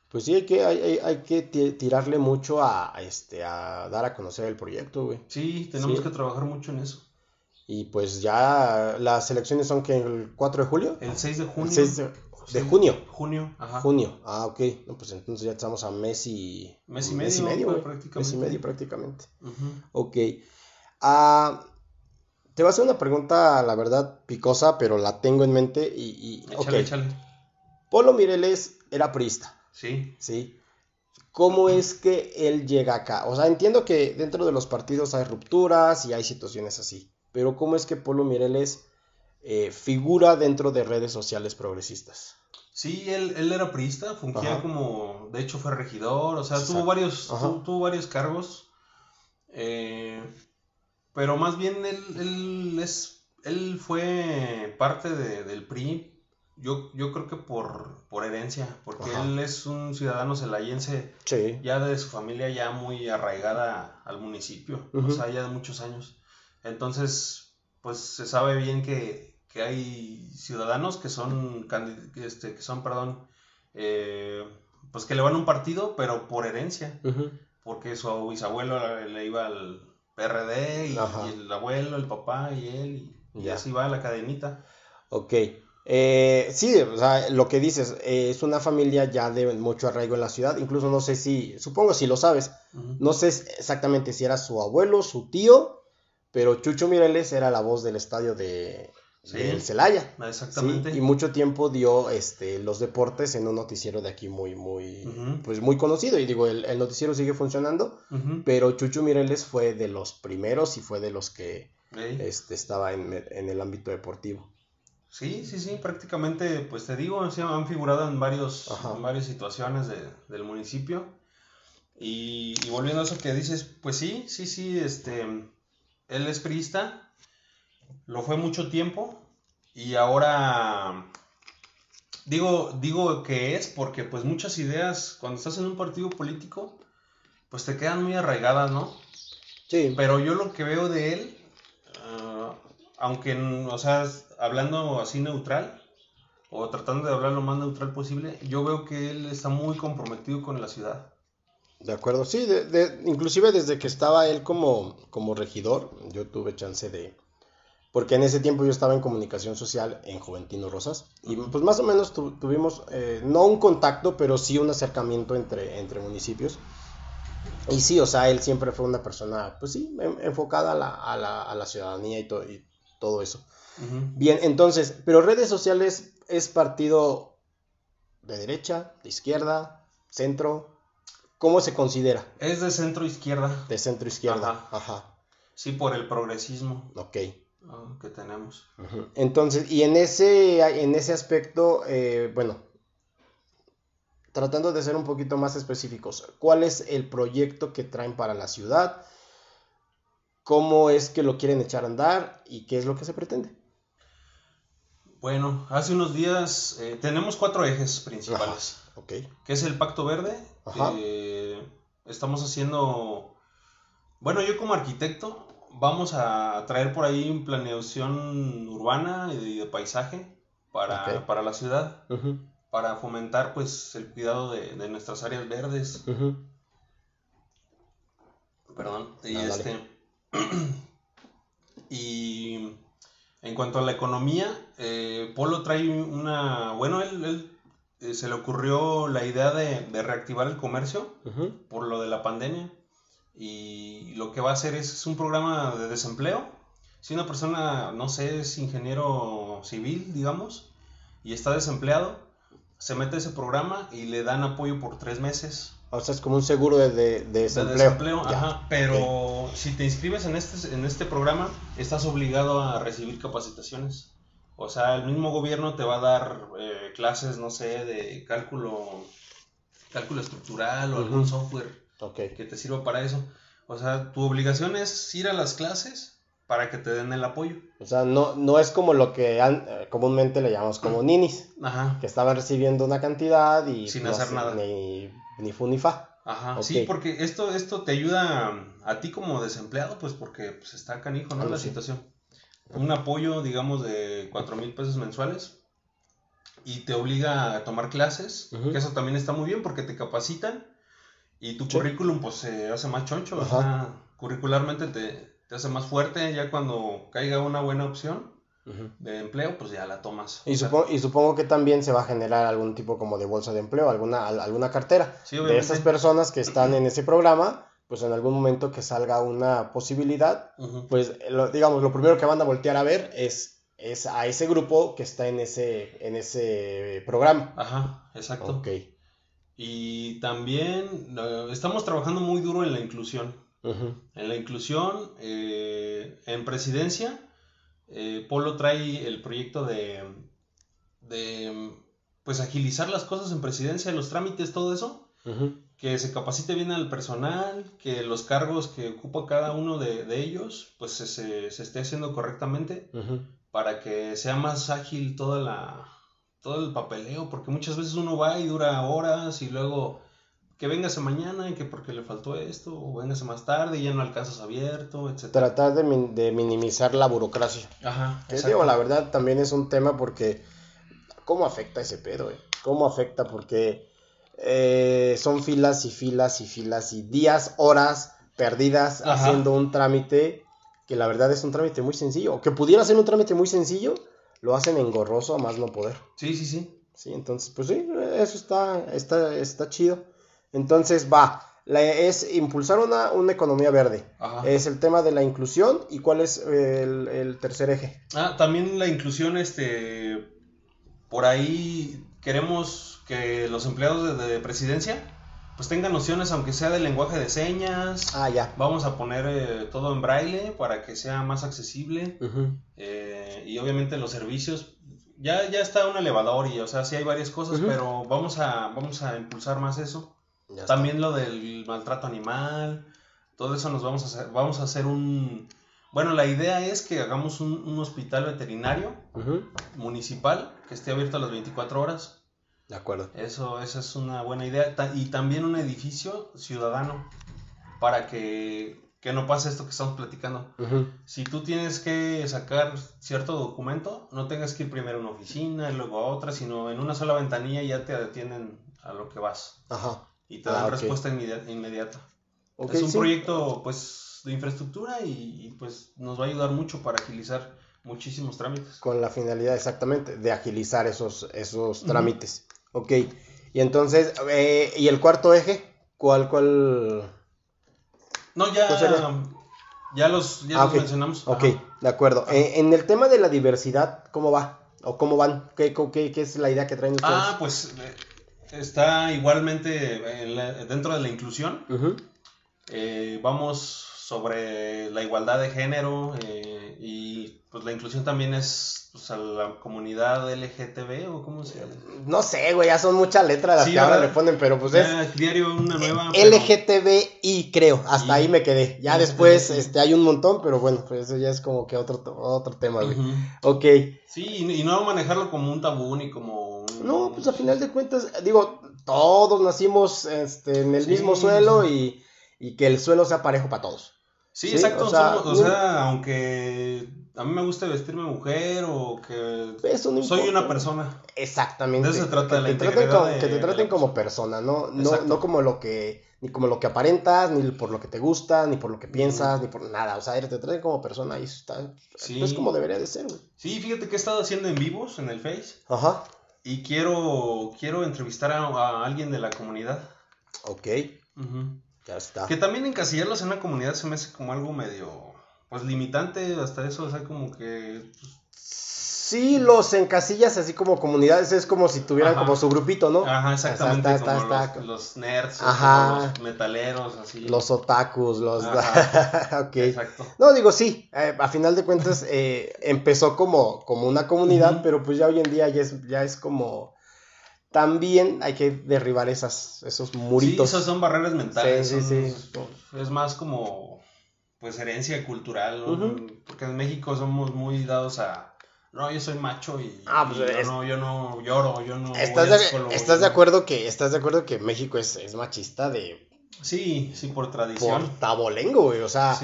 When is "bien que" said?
68.58-69.36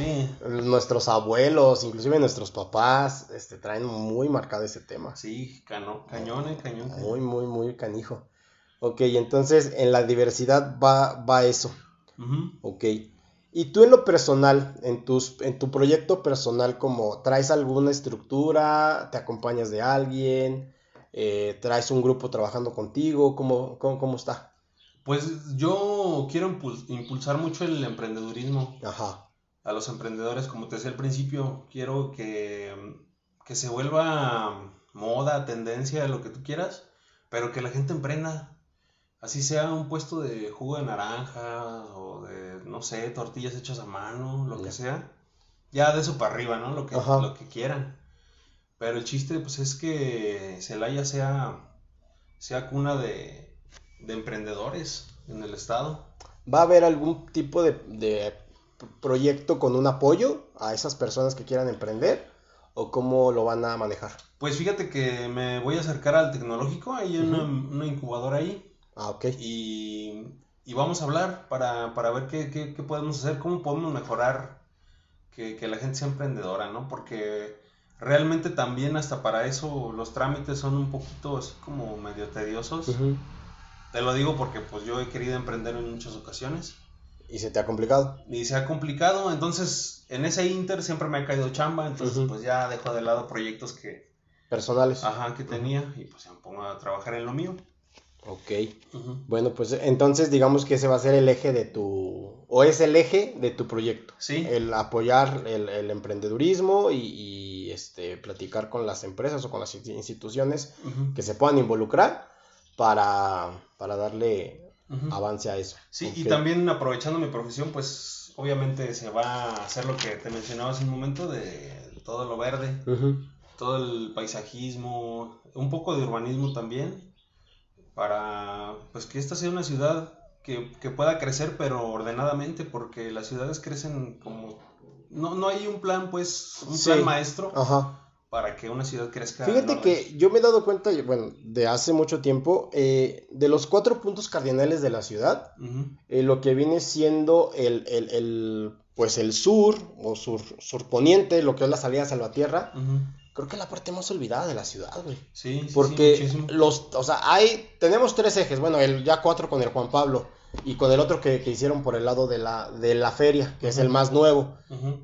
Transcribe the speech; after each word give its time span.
nuestros 0.48 1.08
abuelos, 1.08 1.84
inclusive 1.84 2.20
nuestros 2.20 2.52
papás, 2.52 3.30
este, 3.32 3.58
traen 3.58 3.86
muy 3.86 4.30
marcado 4.30 4.64
ese 4.64 4.82
tema. 4.82 5.16
Sí, 5.16 5.64
cano, 5.66 6.06
cañón, 6.08 6.48
eh, 6.50 6.58
cañón. 6.62 6.90
Muy, 7.00 7.20
muy, 7.20 7.46
muy 7.46 7.76
canijo. 7.76 8.24
Ok, 8.80 9.02
entonces 9.02 9.74
en 9.78 9.92
la 9.92 10.04
diversidad 10.04 10.78
va, 10.80 11.24
va 11.24 11.46
eso. 11.46 11.74
Ok. 12.62 12.84
Y 13.56 13.66
tú 13.66 13.84
en 13.84 13.92
lo 13.92 14.04
personal, 14.04 14.76
en, 14.82 15.06
tus, 15.06 15.40
en 15.42 15.60
tu 15.60 15.70
proyecto 15.70 16.24
personal, 16.24 16.80
como 16.80 17.22
traes 17.22 17.52
alguna 17.52 17.92
estructura, 17.92 19.10
te 19.12 19.18
acompañas 19.20 19.70
de 19.70 19.82
alguien, 19.82 20.74
eh, 21.12 21.60
traes 21.62 21.92
un 21.92 22.02
grupo 22.02 22.32
trabajando 22.32 22.74
contigo, 22.74 23.36
¿cómo, 23.36 23.78
cómo, 23.78 24.00
cómo 24.00 24.16
está? 24.16 24.53
Pues 25.04 25.58
yo 25.58 26.28
quiero 26.32 26.48
impulsar 26.88 27.38
mucho 27.38 27.66
el 27.66 27.84
emprendedurismo. 27.84 28.80
Ajá. 28.84 29.30
A 29.64 29.74
los 29.74 29.90
emprendedores, 29.90 30.48
como 30.48 30.68
te 30.68 30.76
decía 30.76 30.92
al 30.92 30.98
principio, 30.98 31.68
quiero 31.72 32.12
que, 32.12 32.74
que 33.46 33.56
se 33.56 33.70
vuelva 33.70 34.74
moda, 34.94 35.46
tendencia, 35.46 36.08
lo 36.08 36.22
que 36.22 36.30
tú 36.30 36.44
quieras, 36.44 36.84
pero 37.30 37.52
que 37.52 37.62
la 37.62 37.70
gente 37.70 37.94
emprenda. 37.94 38.58
Así 39.20 39.42
sea 39.42 39.72
un 39.72 39.88
puesto 39.90 40.22
de 40.22 40.52
jugo 40.52 40.78
de 40.78 40.84
naranja 40.84 41.86
o 41.96 42.26
de, 42.26 42.62
no 42.66 42.82
sé, 42.82 43.10
tortillas 43.10 43.56
hechas 43.56 43.80
a 43.80 43.86
mano, 43.86 44.46
lo 44.48 44.62
que 44.62 44.72
sea. 44.72 45.12
Ya 45.72 45.94
de 45.94 46.02
eso 46.02 46.18
para 46.18 46.34
arriba, 46.34 46.58
¿no? 46.58 46.72
Lo 46.72 46.86
que, 46.86 46.96
lo 46.96 47.34
que 47.34 47.48
quieran. 47.48 47.98
Pero 48.78 48.98
el 48.98 49.06
chiste, 49.06 49.40
pues, 49.40 49.60
es 49.60 49.76
que 49.76 50.58
Celaya 50.62 51.06
sea, 51.06 51.74
sea 52.38 52.70
cuna 52.70 52.96
de, 52.98 53.53
de 54.06 54.14
emprendedores 54.14 55.08
en 55.28 55.44
el 55.44 55.54
estado. 55.54 56.06
¿Va 56.52 56.60
a 56.60 56.64
haber 56.64 56.84
algún 56.84 57.28
tipo 57.28 57.64
de, 57.64 58.34
proyecto 59.00 59.60
con 59.60 59.76
un 59.76 59.88
apoyo 59.88 60.44
a 60.60 60.74
esas 60.74 60.96
personas 60.96 61.36
que 61.36 61.46
quieran 61.46 61.70
emprender? 61.70 62.32
¿O 62.74 62.92
cómo 62.92 63.32
lo 63.32 63.46
van 63.46 63.64
a 63.66 63.78
manejar? 63.78 64.12
Pues 64.40 64.58
fíjate 64.58 64.90
que 64.90 65.28
me 65.28 65.60
voy 65.60 65.78
a 65.78 65.82
acercar 65.82 66.16
al 66.16 66.32
tecnológico, 66.32 66.94
hay 66.94 67.18
una, 67.18 67.86
incubadora 67.86 68.38
ahí. 68.38 68.74
Ah, 68.96 69.10
ok. 69.10 69.26
Y, 69.40 70.26
vamos 70.74 71.02
a 71.02 71.06
hablar 71.06 71.48
para, 71.50 71.88
ver 72.12 72.28
qué, 72.28 72.76
podemos 72.86 73.24
hacer, 73.24 73.40
cómo 73.40 73.62
podemos 73.62 73.94
mejorar 73.94 74.60
que, 75.36 75.68
la 75.68 75.78
gente 75.78 75.96
sea 75.96 76.08
emprendedora, 76.08 76.72
¿no? 76.72 76.88
Porque 76.88 77.62
realmente 78.00 78.50
también 78.50 78.98
hasta 78.98 79.22
para 79.22 79.46
eso 79.46 79.94
los 79.96 80.14
trámites 80.14 80.60
son 80.60 80.76
un 80.76 80.92
poquito 80.92 81.38
así 81.38 81.54
como 81.64 81.96
medio 81.96 82.28
tediosos. 82.28 82.88
Te 83.94 84.02
lo 84.02 84.16
digo 84.16 84.36
porque 84.36 84.60
pues 84.60 84.86
yo 84.86 85.00
he 85.00 85.08
querido 85.08 85.36
emprender 85.36 85.76
en 85.76 85.92
muchas 85.92 86.16
ocasiones. 86.16 86.74
¿Y 87.30 87.38
se 87.38 87.52
te 87.52 87.60
ha 87.60 87.66
complicado? 87.66 88.18
Y 88.28 88.44
se 88.46 88.56
ha 88.56 88.66
complicado, 88.66 89.32
entonces 89.32 90.06
en 90.10 90.26
ese 90.26 90.48
inter 90.48 90.82
siempre 90.82 91.08
me 91.08 91.20
ha 91.20 91.26
caído 91.28 91.50
chamba, 91.50 91.86
entonces 91.86 92.26
pues 92.28 92.42
ya 92.42 92.68
dejo 92.68 92.92
de 92.92 93.04
lado 93.04 93.28
proyectos 93.28 93.74
que... 93.74 94.12
Personales. 94.50 95.04
Ajá, 95.04 95.36
que 95.36 95.44
tenía 95.44 95.94
y 95.96 96.06
pues 96.06 96.28
me 96.28 96.36
pongo 96.38 96.64
a 96.64 96.80
trabajar 96.80 97.14
en 97.14 97.26
lo 97.26 97.34
mío. 97.34 97.56
Ok. 98.26 98.52
Bueno, 99.28 99.54
pues 99.54 99.74
entonces 99.74 100.32
digamos 100.32 100.66
que 100.66 100.76
ese 100.76 100.88
va 100.88 100.96
a 100.96 101.00
ser 101.00 101.14
el 101.14 101.30
eje 101.30 101.54
de 101.54 101.66
tu... 101.66 102.46
o 102.48 102.64
es 102.64 102.82
el 102.82 102.96
eje 102.96 103.36
de 103.40 103.52
tu 103.52 103.68
proyecto. 103.68 104.16
Sí. 104.18 104.48
El 104.50 104.74
apoyar 104.74 105.44
el, 105.46 105.92
emprendedurismo 105.92 106.90
y, 106.90 107.70
este, 107.70 108.18
platicar 108.18 108.70
con 108.70 108.88
las 108.88 109.04
empresas 109.04 109.46
o 109.46 109.52
con 109.52 109.60
las 109.60 109.76
instituciones 109.76 110.74
que 111.14 111.22
se 111.22 111.36
puedan 111.36 111.60
involucrar 111.60 112.33
para, 112.76 113.52
para 113.78 113.96
darle 113.96 114.64
avance 115.12 115.50
a 115.50 115.58
eso. 115.58 115.78
Sí, 115.90 116.12
y 116.16 116.26
también 116.26 116.68
aprovechando 116.70 117.20
mi 117.20 117.28
profesión, 117.28 117.70
pues 117.72 118.34
obviamente 118.36 118.94
se 118.94 119.10
va 119.10 119.24
a 119.24 119.66
hacer 119.66 119.86
lo 119.86 119.98
que 119.98 120.10
te 120.10 120.30
mencionaba 120.30 120.72
hace 120.72 120.84
un 120.84 120.90
momento 120.90 121.28
de 121.28 122.02
todo 122.04 122.26
lo 122.26 122.38
verde, 122.38 122.84
todo 123.58 123.78
el 123.78 124.14
paisajismo, 124.14 125.42
un 125.56 125.70
poco 125.70 125.96
de 125.96 126.04
urbanismo 126.04 126.54
también, 126.54 127.14
para 127.94 128.76
pues 128.92 129.06
que 129.06 129.20
esta 129.20 129.36
sea 129.36 129.50
una 129.50 129.64
ciudad 129.64 130.20
que, 130.44 130.72
que 130.82 130.90
pueda 130.90 131.20
crecer 131.20 131.56
pero 131.58 131.88
ordenadamente, 131.88 132.66
porque 132.66 133.12
las 133.12 133.28
ciudades 133.28 133.60
crecen 133.60 134.20
como... 134.20 134.60
No, 135.10 135.36
no 135.36 135.48
hay 135.48 135.68
un 135.68 135.80
plan, 135.80 136.10
pues, 136.10 136.66
un 136.68 136.80
plan 136.80 137.06
maestro. 137.06 137.52
Ajá 137.56 138.03
para 138.34 138.56
que 138.56 138.68
una 138.68 138.84
ciudad 138.84 139.12
crezca. 139.12 139.46
Fíjate 139.46 139.80
que 139.80 140.16
yo 140.18 140.32
me 140.32 140.40
he 140.40 140.42
dado 140.42 140.66
cuenta, 140.66 140.90
bueno, 141.06 141.34
de 141.44 141.68
hace 141.68 141.94
mucho 141.94 142.20
tiempo, 142.20 142.72
eh, 142.74 143.28
de 143.30 143.48
los 143.48 143.68
cuatro 143.68 144.02
puntos 144.02 144.28
cardinales 144.28 144.82
de 144.82 144.90
la 144.90 145.04
ciudad, 145.04 145.52
eh, 146.10 146.24
lo 146.24 146.42
que 146.42 146.56
viene 146.56 146.80
siendo 146.80 147.52
el, 147.56 147.86
el, 147.88 148.10
el, 148.10 148.74
pues 148.96 149.20
el 149.20 149.34
sur 149.34 149.76
o 150.00 150.16
sur, 150.16 150.42
surponiente, 150.58 151.44
lo 151.44 151.56
que 151.56 151.66
es 151.66 151.70
la 151.70 151.78
salida 151.78 152.02
a 152.02 152.06
Salvatierra, 152.06 152.74
creo 153.36 153.48
que 153.48 153.56
es 153.56 153.60
la 153.60 153.70
parte 153.70 153.92
más 153.92 154.10
olvidada 154.10 154.48
de 154.48 154.56
la 154.56 154.66
ciudad, 154.66 155.04
güey. 155.04 155.16
Sí, 155.32 155.70
Porque 155.72 156.28
los, 156.48 156.88
o 156.96 157.04
sea, 157.04 157.20
hay, 157.32 157.70
tenemos 157.80 158.16
tres 158.16 158.36
ejes, 158.38 158.60
bueno, 158.60 158.80
el, 158.80 159.04
ya 159.04 159.22
cuatro 159.22 159.48
con 159.48 159.62
el 159.62 159.70
Juan 159.70 159.92
Pablo 159.92 160.26
y 160.66 160.74
con 160.74 160.92
el 160.92 161.00
otro 161.00 161.22
que, 161.22 161.44
hicieron 161.46 161.84
por 161.84 161.96
el 161.96 162.06
lado 162.06 162.26
de 162.26 162.40
la, 162.40 162.72
de 162.72 162.96
la 162.96 163.12
feria, 163.12 163.56
que 163.60 163.68
es 163.68 163.78
el 163.78 163.90
más 163.90 164.12
nuevo. 164.12 164.58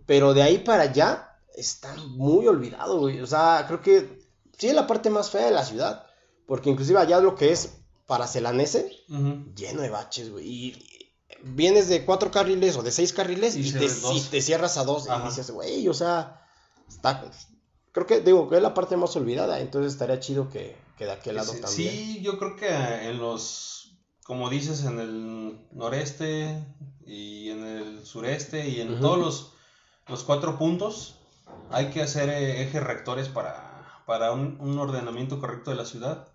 Pero 0.07 0.33
de 0.33 0.41
ahí 0.41 0.57
para 0.57 0.81
allá 0.81 1.28
está 1.55 1.93
muy 1.95 2.47
olvidado, 2.47 2.99
güey. 2.99 3.21
O 3.21 3.27
sea, 3.27 3.65
creo 3.67 3.81
que 3.81 4.21
sí 4.57 4.67
es 4.67 4.73
la 4.73 4.87
parte 4.87 5.09
más 5.09 5.29
fea 5.29 5.45
de 5.45 5.51
la 5.51 5.65
ciudad. 5.65 6.05
Porque 6.49 6.71
inclusive 6.71 6.99
allá 6.99 7.19
lo 7.19 7.35
que 7.35 7.51
es 7.51 7.77
para 8.07 8.25
Celanese, 8.25 8.91
lleno 9.55 9.81
de 9.81 9.89
baches, 9.89 10.31
güey. 10.31 10.47
Y 10.47 10.89
vienes 11.43 11.87
de 11.89 12.05
cuatro 12.05 12.31
carriles 12.31 12.75
o 12.75 12.81
de 12.81 12.91
seis 12.91 13.13
carriles 13.13 13.55
y, 13.55 13.71
te, 13.71 14.41
cierras 14.41 14.77
a 14.77 14.83
dos 14.83 15.07
y 15.07 15.27
dices, 15.27 15.51
güey, 15.51 15.87
o 15.87 15.93
sea, 15.93 16.43
está... 16.87 17.23
Creo 17.91 18.07
que, 18.07 18.21
digo, 18.21 18.49
que 18.49 18.55
es 18.55 18.61
la 18.63 18.73
parte 18.73 18.97
más 18.97 19.15
olvidada, 19.15 19.59
entonces 19.59 19.93
estaría 19.93 20.19
chido 20.19 20.49
que, 20.49 20.75
que 20.97 21.05
de 21.05 21.11
aquel 21.11 21.35
lado 21.35 21.51
también. 21.53 21.69
Sí, 21.69 22.21
yo 22.21 22.39
creo 22.39 22.55
que 22.55 22.67
en 22.67 23.19
los, 23.19 23.99
como 24.23 24.49
dices, 24.49 24.83
en 24.85 24.99
el 24.99 25.67
noreste 25.71 26.63
y 27.05 27.49
en 27.49 27.63
el 27.63 28.05
sureste 28.05 28.67
y 28.69 28.81
en 28.81 28.99
todos 28.99 29.19
los, 29.19 29.53
los 30.07 30.23
cuatro 30.23 30.57
puntos, 30.57 31.18
hay 31.71 31.89
que 31.91 32.01
hacer 32.01 32.29
eh, 32.29 32.63
ejes 32.63 32.83
rectores 32.83 33.27
para, 33.27 34.01
para 34.05 34.31
un, 34.31 34.77
ordenamiento 34.79 35.39
correcto 35.39 35.71
de 35.71 35.77
la 35.77 35.85
ciudad, 35.85 36.27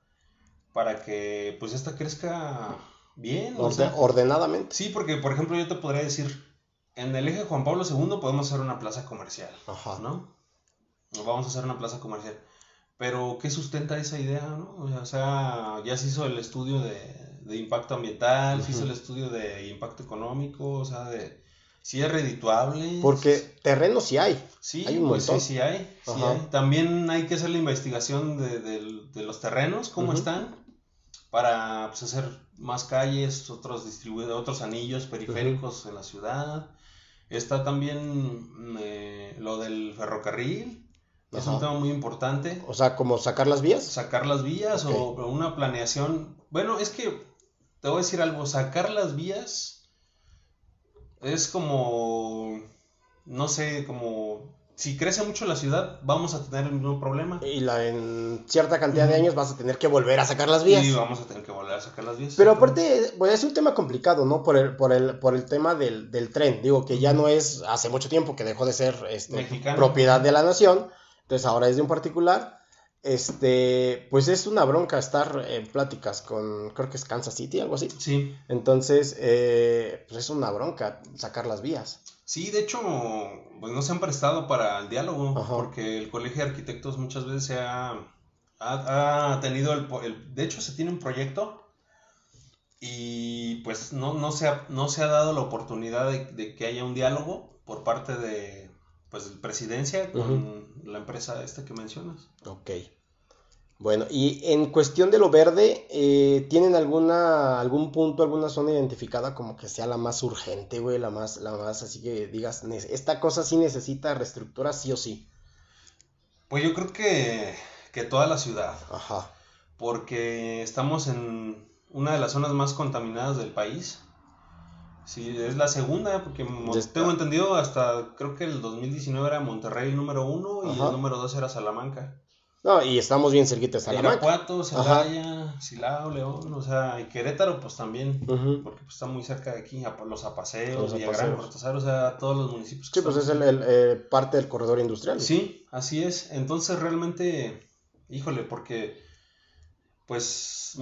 para 0.73 1.05
que 1.05 1.57
pues 1.61 1.73
esta 1.73 1.97
crezca 1.97 2.77
bien. 3.17 3.57
ordenadamente. 3.97 4.75
Sí, 4.75 4.89
porque 4.89 5.17
por 5.17 5.33
ejemplo 5.33 5.57
yo 5.57 5.69
te 5.69 5.75
podría 5.77 6.03
decir, 6.03 6.45
en 6.95 7.15
el 7.15 7.29
eje 7.29 7.45
Juan 7.45 7.65
Pablo 7.65 7.85
II 7.89 8.19
podemos 8.21 8.47
hacer 8.47 8.61
una 8.61 8.79
plaza 8.79 9.05
comercial, 9.05 9.51
Ajá. 9.67 9.99
¿no? 10.01 10.35
Vamos 11.25 11.47
a 11.47 11.49
hacer 11.49 11.65
una 11.65 11.79
plaza 11.79 12.01
comercial. 12.01 12.39
Pero, 12.97 13.39
¿qué 13.41 13.51
sustenta 13.51 13.99
esa 13.99 14.19
idea, 14.19 14.43
no? 14.43 14.77
O 14.79 15.07
sea, 15.07 15.83
ya 15.85 15.97
se 15.97 16.09
hizo 16.09 16.27
el 16.27 16.39
estudio 16.39 16.81
de, 16.81 17.57
impacto 17.57 17.95
ambiental, 17.95 18.63
se 18.63 18.71
hizo 18.71 18.85
el 18.85 18.93
estudio 18.93 19.29
de 19.29 19.69
impacto 19.69 20.03
económico, 20.05 20.71
o 20.71 20.85
sea, 20.85 21.05
de, 21.11 21.44
si 21.85 22.01
es 22.01 22.11
redituable. 22.11 23.01
Porque 23.03 23.37
terreno 23.63 24.01
sí 24.01 24.17
hay. 24.17 24.43
Sí, 24.59 24.87
hay 24.89 24.97
un 24.97 25.07
pues 25.07 25.27
sí, 25.27 25.39
sí 25.39 25.59
hay, 25.61 25.87
También 26.51 27.11
hay 27.11 27.27
que 27.27 27.35
hacer 27.35 27.51
la 27.51 27.59
investigación 27.59 28.39
de, 28.39 29.23
los 29.23 29.41
terrenos, 29.41 29.91
cómo 29.91 30.15
están, 30.15 30.57
para 31.29 31.89
pues, 31.91 32.03
hacer 32.03 32.25
más 32.57 32.85
calles, 32.85 33.51
otros 33.51 33.85
distribuidores, 33.85 34.35
otros 34.35 34.63
anillos 34.63 35.05
periféricos 35.05 35.85
en 35.85 35.95
la 35.95 36.03
ciudad. 36.03 36.71
Está 37.29 37.65
también 37.65 38.79
eh, 38.81 39.37
lo 39.39 39.59
del 39.59 39.93
ferrocarril, 39.93 40.89
es 41.33 41.47
un 41.47 41.59
tema 41.61 41.75
muy 41.75 41.91
importante. 41.91 42.65
O 42.67 42.73
sea, 42.73 42.97
como 42.97 43.19
sacar 43.19 43.47
las 43.47 43.61
vías. 43.61 43.85
Sacar 43.85 44.25
las 44.25 44.43
vías 44.43 44.87
o 44.87 45.27
una 45.27 45.55
planeación. 45.55 46.43
Bueno, 46.49 46.79
es 46.79 46.89
que 46.89 47.27
te 47.81 47.89
voy 47.89 47.99
a 47.99 48.03
decir 48.03 48.23
algo, 48.23 48.47
sacar 48.47 48.89
las 48.89 49.15
vías 49.17 49.74
es 51.25 51.49
como, 51.49 52.61
no 53.25 53.49
sé, 53.49 53.85
como 53.87 54.55
si 54.77 54.97
crece 54.97 55.23
mucho 55.23 55.47
la 55.47 55.55
ciudad, 55.55 56.01
vamos 56.03 56.35
a 56.35 56.45
tener 56.45 56.67
el 56.67 56.73
mismo 56.73 56.99
problema. 56.99 57.41
Y 57.45 57.61
la, 57.61 57.87
en 57.87 58.45
cierta 58.47 58.81
cantidad 58.81 59.07
de 59.07 59.15
años 59.15 59.35
vas 59.35 59.53
a 59.53 59.57
tener 59.57 59.79
que 59.79 59.87
volver 59.87 60.19
a 60.19 60.25
sacar 60.25 60.49
las 60.49 60.65
vías. 60.65 60.85
Sí, 60.85 60.93
vamos 60.93 61.21
a 61.21 61.25
tener 61.27 61.45
que 61.45 61.53
volver 61.53 61.75
a 61.75 61.81
sacar 61.81 62.05
las 62.05 62.19
vías. 62.19 62.35
Pero 62.37 62.53
aparte, 62.53 63.13
pues, 63.17 63.33
es 63.33 63.45
un 63.45 63.55
tema 63.55 63.73
complicado, 63.73 64.25
¿no? 64.25 64.43
Por 64.43 64.57
el, 64.57 64.77
por 64.77 64.93
el, 64.93 65.19
por 65.21 65.35
el 65.35 65.45
tema 65.45 65.75
del, 65.75 66.11
del 66.11 66.31
tren. 66.31 66.61
Digo 66.61 66.85
que 66.85 66.99
ya 66.99 67.13
no 67.13 67.29
es 67.29 67.63
hace 67.69 67.89
mucho 67.89 68.09
tiempo 68.09 68.35
que 68.35 68.45
dejó 68.45 68.67
de 68.67 68.73
ser 68.73 68.97
este, 69.11 69.47
propiedad 69.77 70.21
de 70.21 70.33
la 70.33 70.43
nación. 70.43 70.89
Entonces 71.23 71.47
ahora 71.47 71.69
es 71.69 71.77
de 71.77 71.83
un 71.83 71.89
particular. 71.89 72.64
Este, 73.05 74.09
pues 74.11 74.29
es 74.29 74.47
una 74.47 74.65
bronca 74.65 74.99
estar 74.99 75.45
en 75.47 75.67
pláticas 75.67 76.23
con, 76.23 76.71
creo 76.71 76.89
que 76.89 76.97
es 76.97 77.05
Kansas 77.05 77.35
City, 77.35 77.61
algo 77.61 77.75
así. 77.75 77.91
Sí. 77.99 78.35
Entonces, 78.49 79.15
eh, 79.19 80.07
pues 80.09 80.25
es 80.25 80.31
una 80.31 80.51
bronca 80.51 81.03
sacar 81.15 81.47
las 81.47 81.61
vías. 81.61 82.01
Sí, 82.25 82.51
de 82.51 82.61
hecho, 82.61 82.81
pues 83.61 83.75
no 83.75 83.83
se 83.83 83.93
han 83.93 84.01
prestado 84.01 84.49
para 84.49 84.79
el 84.79 84.89
diálogo, 84.89 85.35
porque 85.49 85.99
el 85.99 86.11
Colegio 86.11 86.43
de 86.43 86.51
Arquitectos 86.51 86.97
muchas 86.97 87.27
veces 87.27 87.45
se 87.45 87.59
ha, 87.59 88.09
ha, 88.59 89.39
tenido 89.43 89.75
el, 89.75 90.35
De 90.35 90.45
hecho, 90.45 90.63
se 90.63 90.73
tiene 90.73 90.91
un 90.91 90.99
proyecto 90.99 91.63
y 92.81 93.57
pues 93.57 93.93
no, 93.93 94.15
no, 94.15 94.33
se, 94.33 94.49
ha, 94.49 94.65
no 94.71 94.89
se 94.89 95.03
ha 95.03 95.07
dado 95.09 95.35
la 95.35 95.41
oportunidad 95.43 96.11
de, 96.11 96.55
que 96.55 96.67
haya 96.67 96.85
un 96.85 96.95
diálogo 96.95 97.61
por 97.67 97.85
parte 97.85 98.17
de 98.17 98.64
pues 99.15 99.27
presidencia 99.41 100.11
con 100.11 100.67
la 100.85 100.99
empresa 100.99 101.45
esta 101.45 101.65
que 101.65 101.73
mencionas. 101.73 102.27
Ok. 102.47 102.71
Bueno, 103.79 104.07
y 104.11 104.41
en 104.43 104.73
cuestión 104.73 105.13
de 105.13 105.19
lo 105.21 105.31
verde, 105.31 105.87
eh, 105.89 106.49
¿tienen 106.51 106.75
alguna, 106.75 107.61
algún 107.61 107.93
punto, 107.93 108.25
alguna 108.25 108.49
zona 108.49 108.73
identificada 108.73 109.37
como 109.37 109.57
que 109.57 109.69
sea 109.69 109.87
la 109.87 109.99
más 109.99 110.21
urgente, 110.25 110.81
güey? 110.81 110.99
La 110.99 111.11
más, 111.11 111.37
la 111.37 111.53
más, 111.53 111.85
así 111.85 112.03
que 112.03 112.27
digas, 112.27 112.65
esta 112.65 113.21
cosa 113.21 113.45
sí 113.45 113.57
necesita 113.57 114.15
reestructura, 114.15 114.73
sí 114.73 114.91
o 114.91 114.97
sí. 114.97 115.29
Pues 116.49 116.65
yo 116.65 116.75
creo 116.75 116.93
que, 116.93 117.55
que 117.93 118.03
toda 118.03 118.27
la 118.27 118.39
ciudad. 118.39 118.77
Ajá. 118.91 119.31
Porque 119.77 120.61
estamos 120.63 121.07
en 121.07 121.69
una 121.91 122.15
de 122.15 122.19
las 122.19 122.33
zonas 122.33 122.51
más 122.51 122.73
contaminadas 122.73 123.37
del 123.37 123.53
país. 123.53 124.01
Sí, 125.05 125.37
es 125.37 125.57
la 125.57 125.69
segunda, 125.69 126.25
porque 126.25 126.47
tengo 126.93 127.11
entendido 127.11 127.55
hasta, 127.55 128.15
creo 128.17 128.35
que 128.35 128.45
el 128.45 128.63
2019 128.63 129.27
era 129.27 129.41
Monterrey 129.41 129.91
el 129.91 129.97
número 129.97 130.25
uno 130.25 130.63
y 130.65 130.71
el 130.71 130.93
número 130.93 131.19
dos 131.19 131.35
era 131.35 131.49
Salamanca. 131.49 132.21
No, 132.63 132.83
y 132.83 132.99
estamos 132.99 133.31
bien 133.31 133.47
cerquita 133.47 133.77
de 133.77 133.85
Salamanca. 133.85 134.25
Irapuato, 134.25 134.65
Celaya, 134.65 135.55
Silao, 135.61 136.11
León, 136.11 136.55
o 136.55 136.63
sea, 136.63 136.99
y 136.99 137.05
Querétaro, 137.05 137.61
pues 137.61 137.77
también, 137.77 138.21
porque 138.25 138.81
pues, 138.83 138.95
está 138.95 139.05
muy 139.05 139.23
cerca 139.23 139.53
de 139.53 139.61
aquí, 139.61 139.85
los 140.09 140.25
Apaseos, 140.25 140.95
Villagrán, 140.95 141.37
Cortázar, 141.37 141.77
o 141.77 141.81
sea, 141.81 142.17
todos 142.17 142.39
los 142.39 142.53
municipios. 142.53 142.91
sí, 142.93 143.03
pues 143.03 143.17
es 143.17 143.29
el, 143.29 143.43
eh, 143.43 143.97
parte 143.97 144.39
del 144.39 144.49
corredor 144.49 144.79
industrial. 144.79 145.21
Sí, 145.21 145.67
así 145.71 146.03
es. 146.03 146.31
Entonces, 146.33 146.79
realmente, 146.81 147.61
híjole, 148.09 148.45
porque, 148.45 148.99
pues, 150.07 150.79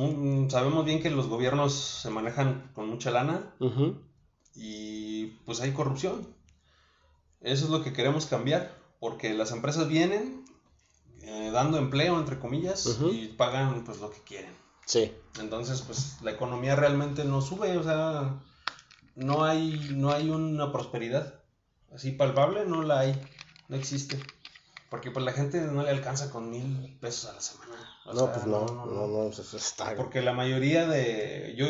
sabemos 0.48 0.84
bien 0.84 1.02
que 1.02 1.10
los 1.10 1.26
gobiernos 1.26 1.74
se 1.74 2.10
manejan 2.10 2.70
con 2.74 2.88
mucha 2.88 3.10
lana 3.10 3.56
y, 4.54 5.26
pues, 5.44 5.60
hay 5.60 5.72
corrupción. 5.72 6.26
Eso 7.40 7.64
es 7.64 7.70
lo 7.70 7.82
que 7.82 7.92
queremos 7.92 8.26
cambiar, 8.26 8.76
porque 9.00 9.34
las 9.34 9.50
empresas 9.50 9.88
vienen 9.88 10.44
eh, 11.22 11.50
dando 11.52 11.78
empleo, 11.78 12.18
entre 12.18 12.38
comillas, 12.38 12.98
y 13.00 13.28
pagan 13.28 13.84
pues 13.84 14.00
lo 14.00 14.10
que 14.10 14.20
quieren. 14.20 14.52
Sí. 14.86 15.12
Entonces, 15.40 15.82
pues 15.82 16.16
la 16.22 16.32
economía 16.32 16.74
realmente 16.76 17.24
no 17.24 17.40
sube, 17.40 17.76
o 17.78 17.82
sea, 17.82 18.40
no 19.14 19.44
hay, 19.44 19.92
no 19.94 20.10
hay 20.10 20.30
una 20.30 20.72
prosperidad 20.72 21.40
así 21.94 22.10
palpable, 22.10 22.64
no 22.66 22.82
la 22.82 23.00
hay, 23.00 23.20
no 23.68 23.76
existe. 23.76 24.20
Porque 24.92 25.10
pues 25.10 25.24
la 25.24 25.32
gente 25.32 25.58
no 25.62 25.82
le 25.82 25.88
alcanza 25.88 26.30
con 26.30 26.50
mil 26.50 26.98
pesos 27.00 27.30
a 27.30 27.32
la 27.32 27.40
semana. 27.40 27.72
no, 28.04 28.30
pues 28.30 28.44
no, 28.44 28.66
no, 28.66 29.06
no, 29.06 29.28
eso 29.28 29.56
está. 29.56 29.96
Porque 29.96 30.20
la 30.20 30.34
mayoría 30.34 30.86
de, 30.86 31.54
yo 31.56 31.64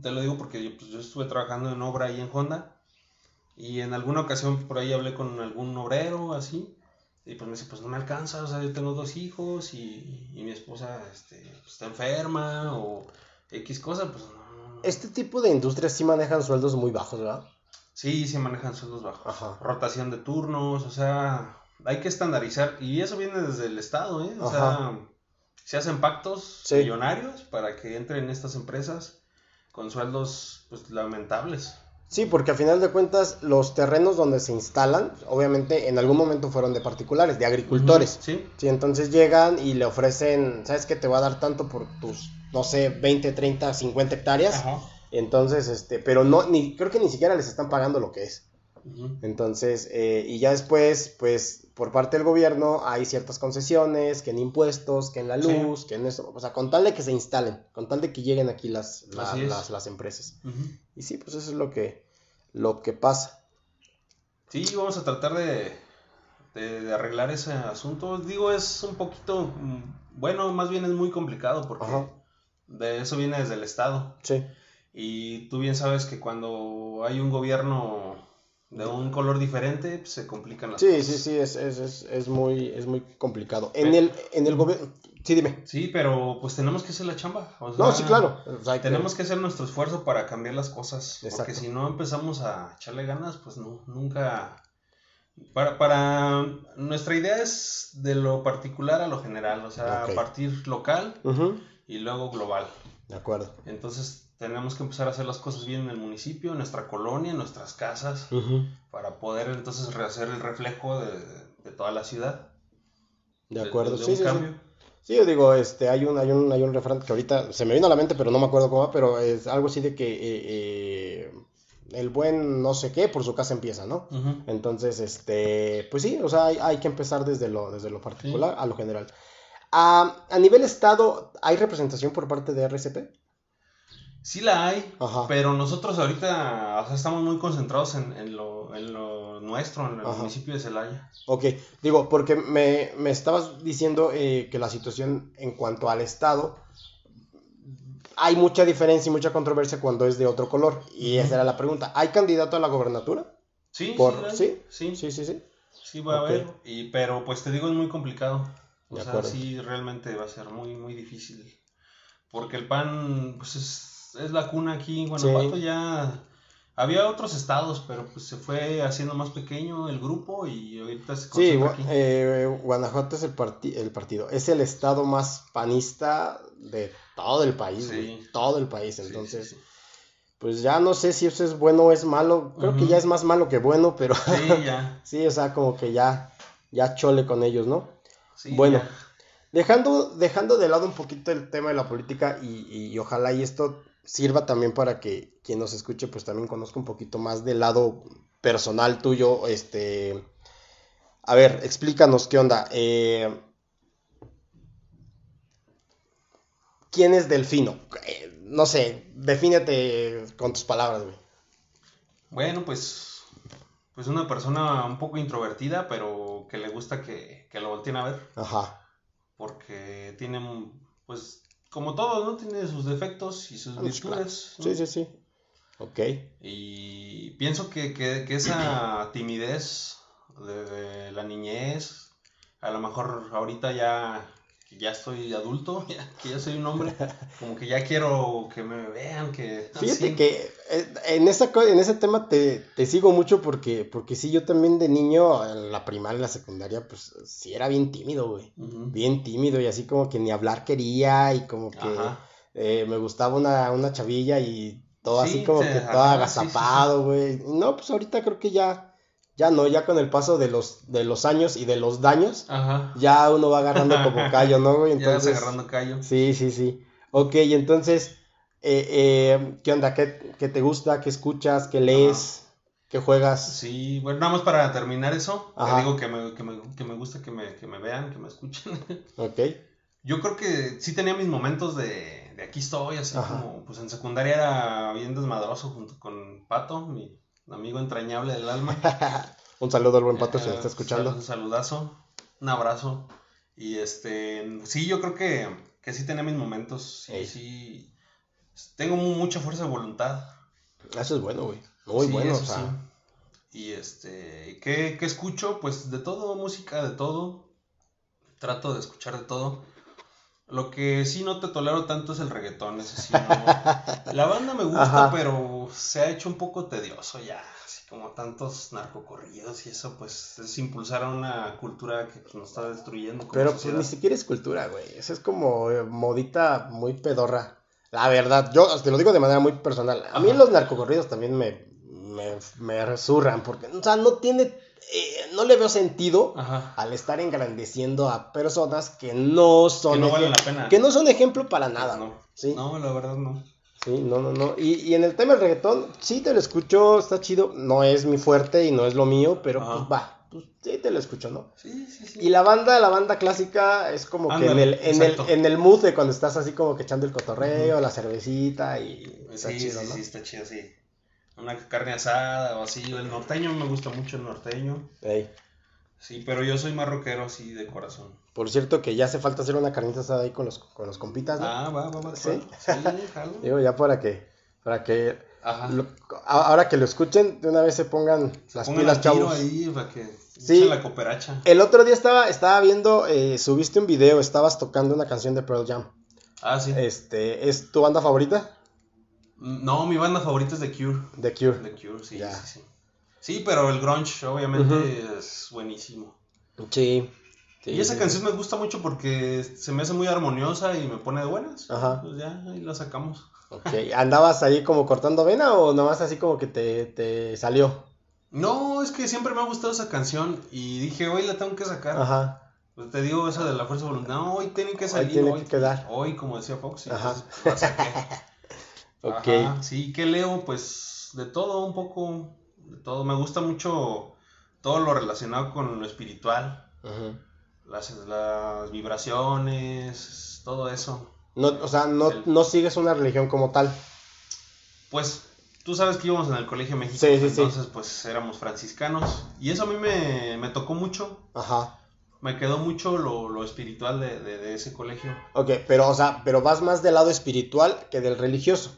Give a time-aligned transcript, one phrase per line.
[0.00, 2.80] te lo digo porque yo, pues, yo estuve trabajando en obra ahí en Honda
[3.56, 6.78] y en alguna ocasión por ahí hablé con algún obrero así
[7.26, 10.30] y pues me dice, pues no me alcanza, o sea, yo tengo dos hijos y,
[10.32, 13.04] mi esposa este, pues, está enferma o
[13.50, 17.42] X cosa, pues no, Este tipo de industrias sí manejan sueldos muy bajos, ¿verdad?
[17.94, 19.26] Sí, sí manejan sueldos bajos.
[19.26, 19.58] Ajá.
[19.60, 22.76] Rotación de turnos, o sea, hay que estandarizar.
[22.80, 24.36] Y eso viene desde el Estado, ¿eh?
[24.40, 24.98] O sea,
[25.64, 29.20] se hacen pactos millonarios para que entren estas empresas
[29.72, 31.74] con sueldos pues lamentables.
[32.08, 36.50] Sí, porque a final de cuentas los terrenos donde se instalan, obviamente en algún momento
[36.50, 38.18] fueron de particulares, de agricultores.
[38.20, 38.44] sí.
[38.56, 40.96] Sí, entonces llegan y le ofrecen, ¿sabes qué?
[40.96, 44.56] Te va a dar tanto por tus, no sé, 20, 30, 50 hectáreas.
[44.56, 44.80] Ajá.
[45.12, 48.49] Entonces, este, pero no, ni, creo que ni siquiera les están pagando lo que es.
[49.22, 54.38] Entonces, eh, y ya después, pues, por parte del gobierno hay ciertas concesiones, que en
[54.38, 57.12] impuestos, que en la luz, que en eso, o sea, con tal de que se
[57.12, 60.40] instalen, con tal de que lleguen aquí las, las, las, empresas.
[60.96, 62.04] Y sí, pues eso es lo que,
[62.52, 63.42] lo que pasa.
[64.48, 65.72] Sí, vamos a tratar de,
[66.54, 68.18] de, arreglar ese asunto.
[68.18, 69.82] Digo, es un poquito, mm,
[70.16, 71.86] bueno, más bien es muy complicado porque
[72.66, 74.16] de eso viene desde el Estado.
[74.22, 74.44] Sí.
[74.92, 78.16] Y tú bien sabes que cuando hay un gobierno
[78.70, 80.96] de un color diferente, pues, se complican las cosas.
[80.96, 83.72] Sí, sí, sí, es, es, es, es, muy, es muy complicado.
[83.74, 84.92] En el, en el gobierno...
[85.24, 85.62] Sí, dime.
[85.66, 87.56] Sí, pero pues tenemos que hacer la chamba.
[87.60, 88.42] no, sí, claro.
[88.80, 89.22] tenemos que...
[89.22, 91.20] hacer nuestro esfuerzo para cambiar las cosas.
[91.36, 94.56] Porque si no empezamos a echarle ganas, pues no, nunca...
[95.52, 101.14] Para, para nuestra idea es de lo particular a lo general, o sea, partir local
[101.86, 102.66] y luego global.
[103.08, 103.54] De acuerdo.
[103.64, 107.32] Entonces tenemos que empezar a hacer las cosas bien en el municipio, en nuestra colonia,
[107.32, 108.28] en nuestras casas,
[108.90, 112.48] para poder entonces rehacer el reflejo de, toda la ciudad.
[113.50, 114.24] De acuerdo, sí, sí,
[115.02, 117.74] sí, yo digo, este, hay un, hay un, hay un refrán que ahorita se me
[117.74, 119.94] vino a la mente, pero no me acuerdo cómo va, pero es algo así de
[119.94, 121.34] que eh, eh,
[121.92, 124.08] el buen no sé qué por su casa empieza, ¿no?
[124.46, 128.64] Entonces, este, pues sí, o sea, hay, que empezar desde lo, desde lo particular a
[128.64, 129.06] lo general.
[129.70, 133.19] A, a nivel estado, ¿hay representación por parte de RCP?
[134.22, 134.94] Sí la hay,
[135.28, 140.60] pero nosotros ahorita estamos muy concentrados en, lo, en lo, nuestro, en el municipio de
[140.60, 141.10] Celaya.
[141.26, 141.44] Ok,
[141.80, 146.58] digo, porque me, estabas diciendo eh, que la situación en cuanto al Estado,
[148.16, 150.82] hay mucha diferencia y mucha controversia cuando es de otro color.
[150.94, 151.90] Y esa era la pregunta.
[151.94, 153.34] ¿Hay candidato a la gobernatura?
[153.70, 153.96] Sí,
[154.34, 155.42] sí, sí, sí, sí, sí.
[155.82, 158.46] Sí, va a haber, y, pero pues te digo, es muy complicado.
[158.90, 161.58] O sea, sí, realmente va a ser muy, muy difícil.
[162.30, 165.56] Porque el PAN, pues es es la cuna aquí en Guanajuato.
[165.56, 166.22] Ya
[166.76, 171.28] había otros estados, pero pues se fue haciendo más pequeño el grupo y ahorita se
[171.30, 173.34] Sí, eh, Guanajuato es el,
[173.76, 177.92] el partido, es el estado más panista de todo el país,
[178.32, 178.98] todo el país.
[178.98, 179.56] Entonces,
[180.38, 182.54] pues ya no sé si eso es bueno o es malo.
[182.58, 185.00] Creo que ya es más malo que bueno, pero sí, ya.
[185.04, 186.32] sí, o sea, como que ya,
[186.70, 187.88] ya chole con ellos, ¿no?
[188.34, 188.80] Sí, bueno.
[189.52, 193.42] Dejando, dejando de lado un poquito el tema de la política y, y ojalá y
[193.42, 197.60] esto sirva también para que quien nos escuche pues también conozca un poquito más del
[197.60, 198.02] lado
[198.40, 200.24] personal tuyo, este...
[201.22, 202.66] A ver, explícanos qué onda.
[202.72, 203.40] Eh,
[206.90, 207.78] ¿Quién es Delfino?
[208.04, 211.16] Eh, no sé, defínete con tus palabras, güey.
[212.30, 213.22] Bueno, pues,
[213.94, 218.04] pues una persona un poco introvertida, pero que le gusta que, que lo volteen a
[218.06, 218.28] ver.
[218.34, 218.88] Ajá.
[219.36, 220.40] Porque tiene,
[221.06, 222.36] pues, como todo, ¿no?
[222.36, 224.56] Tiene sus defectos y sus ah, pues, virtudes.
[224.60, 225.08] Sí, sí, sí.
[225.78, 226.00] Ok.
[226.42, 229.98] Y pienso que, que, que esa timidez
[230.38, 232.10] de, la niñez,
[232.60, 234.28] a lo mejor ahorita ya
[234.70, 235.84] que ya estoy adulto,
[236.22, 236.94] que ya soy un hombre,
[237.40, 239.68] como que ya quiero que me vean, que...
[239.74, 244.44] Fíjate que eh, en, esa, en ese tema te, sigo mucho porque, porque sí, yo
[244.44, 248.52] también de niño, en la primaria, en la secundaria, pues sí era bien tímido, güey,
[248.56, 251.88] bien tímido y así como que ni hablar quería y como que
[252.54, 257.42] eh, me gustaba una, una chavilla y todo así como que todo agazapado, güey.
[257.44, 258.89] no, pues ahorita creo que ya
[259.40, 262.46] ya no, ya con el paso de los, de los años y de los daños,
[262.96, 264.92] ya uno va agarrando como callo, ¿no, güey?
[264.92, 266.02] Entonces, ya vas agarrando callo.
[266.02, 266.86] Sí, sí, sí.
[267.10, 268.18] Ok, entonces,
[268.60, 269.94] eh, eh, ¿qué onda?
[269.94, 271.00] ¿Qué, te gusta?
[271.00, 271.68] ¿Qué escuchas?
[271.68, 272.48] ¿Qué lees?
[272.90, 273.56] ¿Qué juegas?
[273.56, 276.94] Sí, bueno, nada más para terminar eso, te digo que me, que me, que me
[276.94, 278.78] gusta que me, que me vean, que me escuchen.
[279.16, 279.40] Ok.
[280.02, 283.88] Yo creo que sí tenía mis momentos de, de aquí estoy, así como, pues en
[283.88, 287.18] secundaria era bien desmadroso junto con Pato, mi
[287.50, 288.76] amigo entrañable del alma.
[289.60, 291.10] un saludo al buen pato si me está escuchando.
[291.10, 291.96] Un saludazo,
[292.40, 293.08] un abrazo.
[293.56, 295.48] Y este, sí, yo creo que,
[295.82, 297.04] que sí tenía mis momentos.
[297.06, 297.94] Sí, sí.
[298.76, 300.24] Tengo mucha fuerza de voluntad.
[300.98, 301.60] Eso es bueno, güey.
[301.86, 302.86] Muy bueno, o sea.
[303.52, 305.60] Y este, ¿qué, ¿qué escucho?
[305.60, 307.48] Pues de todo, música, de todo.
[308.38, 309.64] Trato de escuchar de todo.
[310.50, 313.20] Lo que sí no te tolero tanto es el reggaetón, ese sí no.
[314.12, 318.72] La banda me gusta, pero se ha hecho un poco tedioso ya, así como tantos
[318.72, 323.28] narcocorridos y eso, pues es impulsar a una cultura que pues, nos está destruyendo.
[323.32, 327.56] pero pues ni siquiera es cultura, güey, eso es como eh, modita muy pedorra.
[327.92, 330.04] La verdad, yo te lo digo de manera muy personal.
[330.12, 335.19] A mí los narcocorridos también me, me, me resurran, porque, o sea, no tiene eh,
[335.34, 336.34] no le veo sentido
[336.76, 340.68] al estar engrandeciendo a personas que no son que no valen la pena.
[340.68, 341.96] que no son ejemplo para nada.
[341.96, 342.54] No, ¿sí?
[342.54, 343.42] no la verdad no.
[343.84, 344.56] Sí, no, no, no.
[344.58, 347.52] Y, y, en el tema del reggaetón, sí te lo escucho, está chido.
[347.54, 350.90] No es mi fuerte y no es lo mío, pero pues va, pues sí te
[350.90, 351.52] lo escucho, ¿no?
[351.56, 352.18] Sí, sí, sí.
[352.20, 355.56] Y la banda, la banda clásica es como que en el, en el, en el
[355.56, 359.82] mood de cuando estás así como que echando el cotorreo, la cervecita y está chido,
[359.82, 359.94] ¿no?
[359.94, 360.74] Sí, está chido, sí
[361.36, 362.82] una carne asada o así.
[362.92, 364.88] El norteño me gusta mucho el norteño.
[366.00, 368.08] Sí, pero yo soy marroquero así de corazón.
[368.32, 370.96] Por cierto, que ya hace falta hacer una carnita asada ahí con los, con los
[370.96, 371.46] compitas, ¿no?
[371.46, 372.16] Ah, va, va, va.
[372.16, 372.72] Sí, sí
[373.42, 374.26] Digo, ya para que,
[374.62, 375.18] para que,
[376.24, 379.34] ahora que lo escuchen, de una vez se pongan las pilas, chavos.
[379.34, 380.64] ahí para que sí.
[380.64, 381.42] la cooperacha.
[381.44, 385.42] El otro día estaba, estaba viendo, eh, subiste un video, estabas tocando una canción de
[385.42, 385.90] Pearl Jam.
[386.40, 386.72] Ah, sí.
[386.76, 388.56] Este, ¿es tu banda favorita?
[389.40, 390.98] No, mi banda favorita es The Cure.
[391.20, 391.58] The Cure.
[391.58, 392.60] The Cure, sí, sí, sí.
[393.20, 396.14] Sí, pero el grunge obviamente es buenísimo.
[396.70, 397.10] Sí.
[397.64, 401.20] y esa canción me gusta mucho porque se me hace muy armoniosa y me pone
[401.20, 401.70] de buenas.
[401.70, 402.02] Ajá.
[402.02, 403.30] Pues ya, ahí la sacamos.
[403.50, 407.84] Ok, ¿andabas ahí como cortando vena o nomás así como que te, te salió?
[408.30, 411.64] No, es que siempre me ha gustado esa canción y dije, hoy la tengo que
[411.64, 412.00] sacar.
[412.00, 412.52] Ajá.
[412.74, 414.14] Pues te digo esa de la fuerza de voluntad.
[414.14, 415.18] No, hoy tiene que salir.
[415.18, 415.86] Hoy tiene que quedar.
[415.90, 416.86] Hoy, como decía Fox.
[416.86, 417.16] Ajá.
[417.44, 417.82] la saqué.
[419.02, 419.28] Ok.
[419.60, 420.44] sí, ¿qué leo?
[420.44, 423.04] Pues de todo, un poco, de todo.
[423.04, 424.14] Me gusta mucho
[424.60, 426.70] todo lo relacionado con lo espiritual.
[427.66, 431.10] las, las, vibraciones, todo eso.
[431.34, 433.72] No, o sea, no, no sigues una religión como tal.
[434.90, 435.22] Pues
[435.64, 439.64] tú sabes que íbamos en el Colegio sí, sí, entonces pues éramos franciscanos y eso
[439.64, 441.20] a mí me, me tocó mucho.
[441.34, 441.78] Ajá.
[442.20, 445.16] Me quedó mucho lo, lo espiritual de, de, de, ese colegio.
[445.32, 448.76] Ok, pero o sea, pero vas más del lado espiritual que del religioso.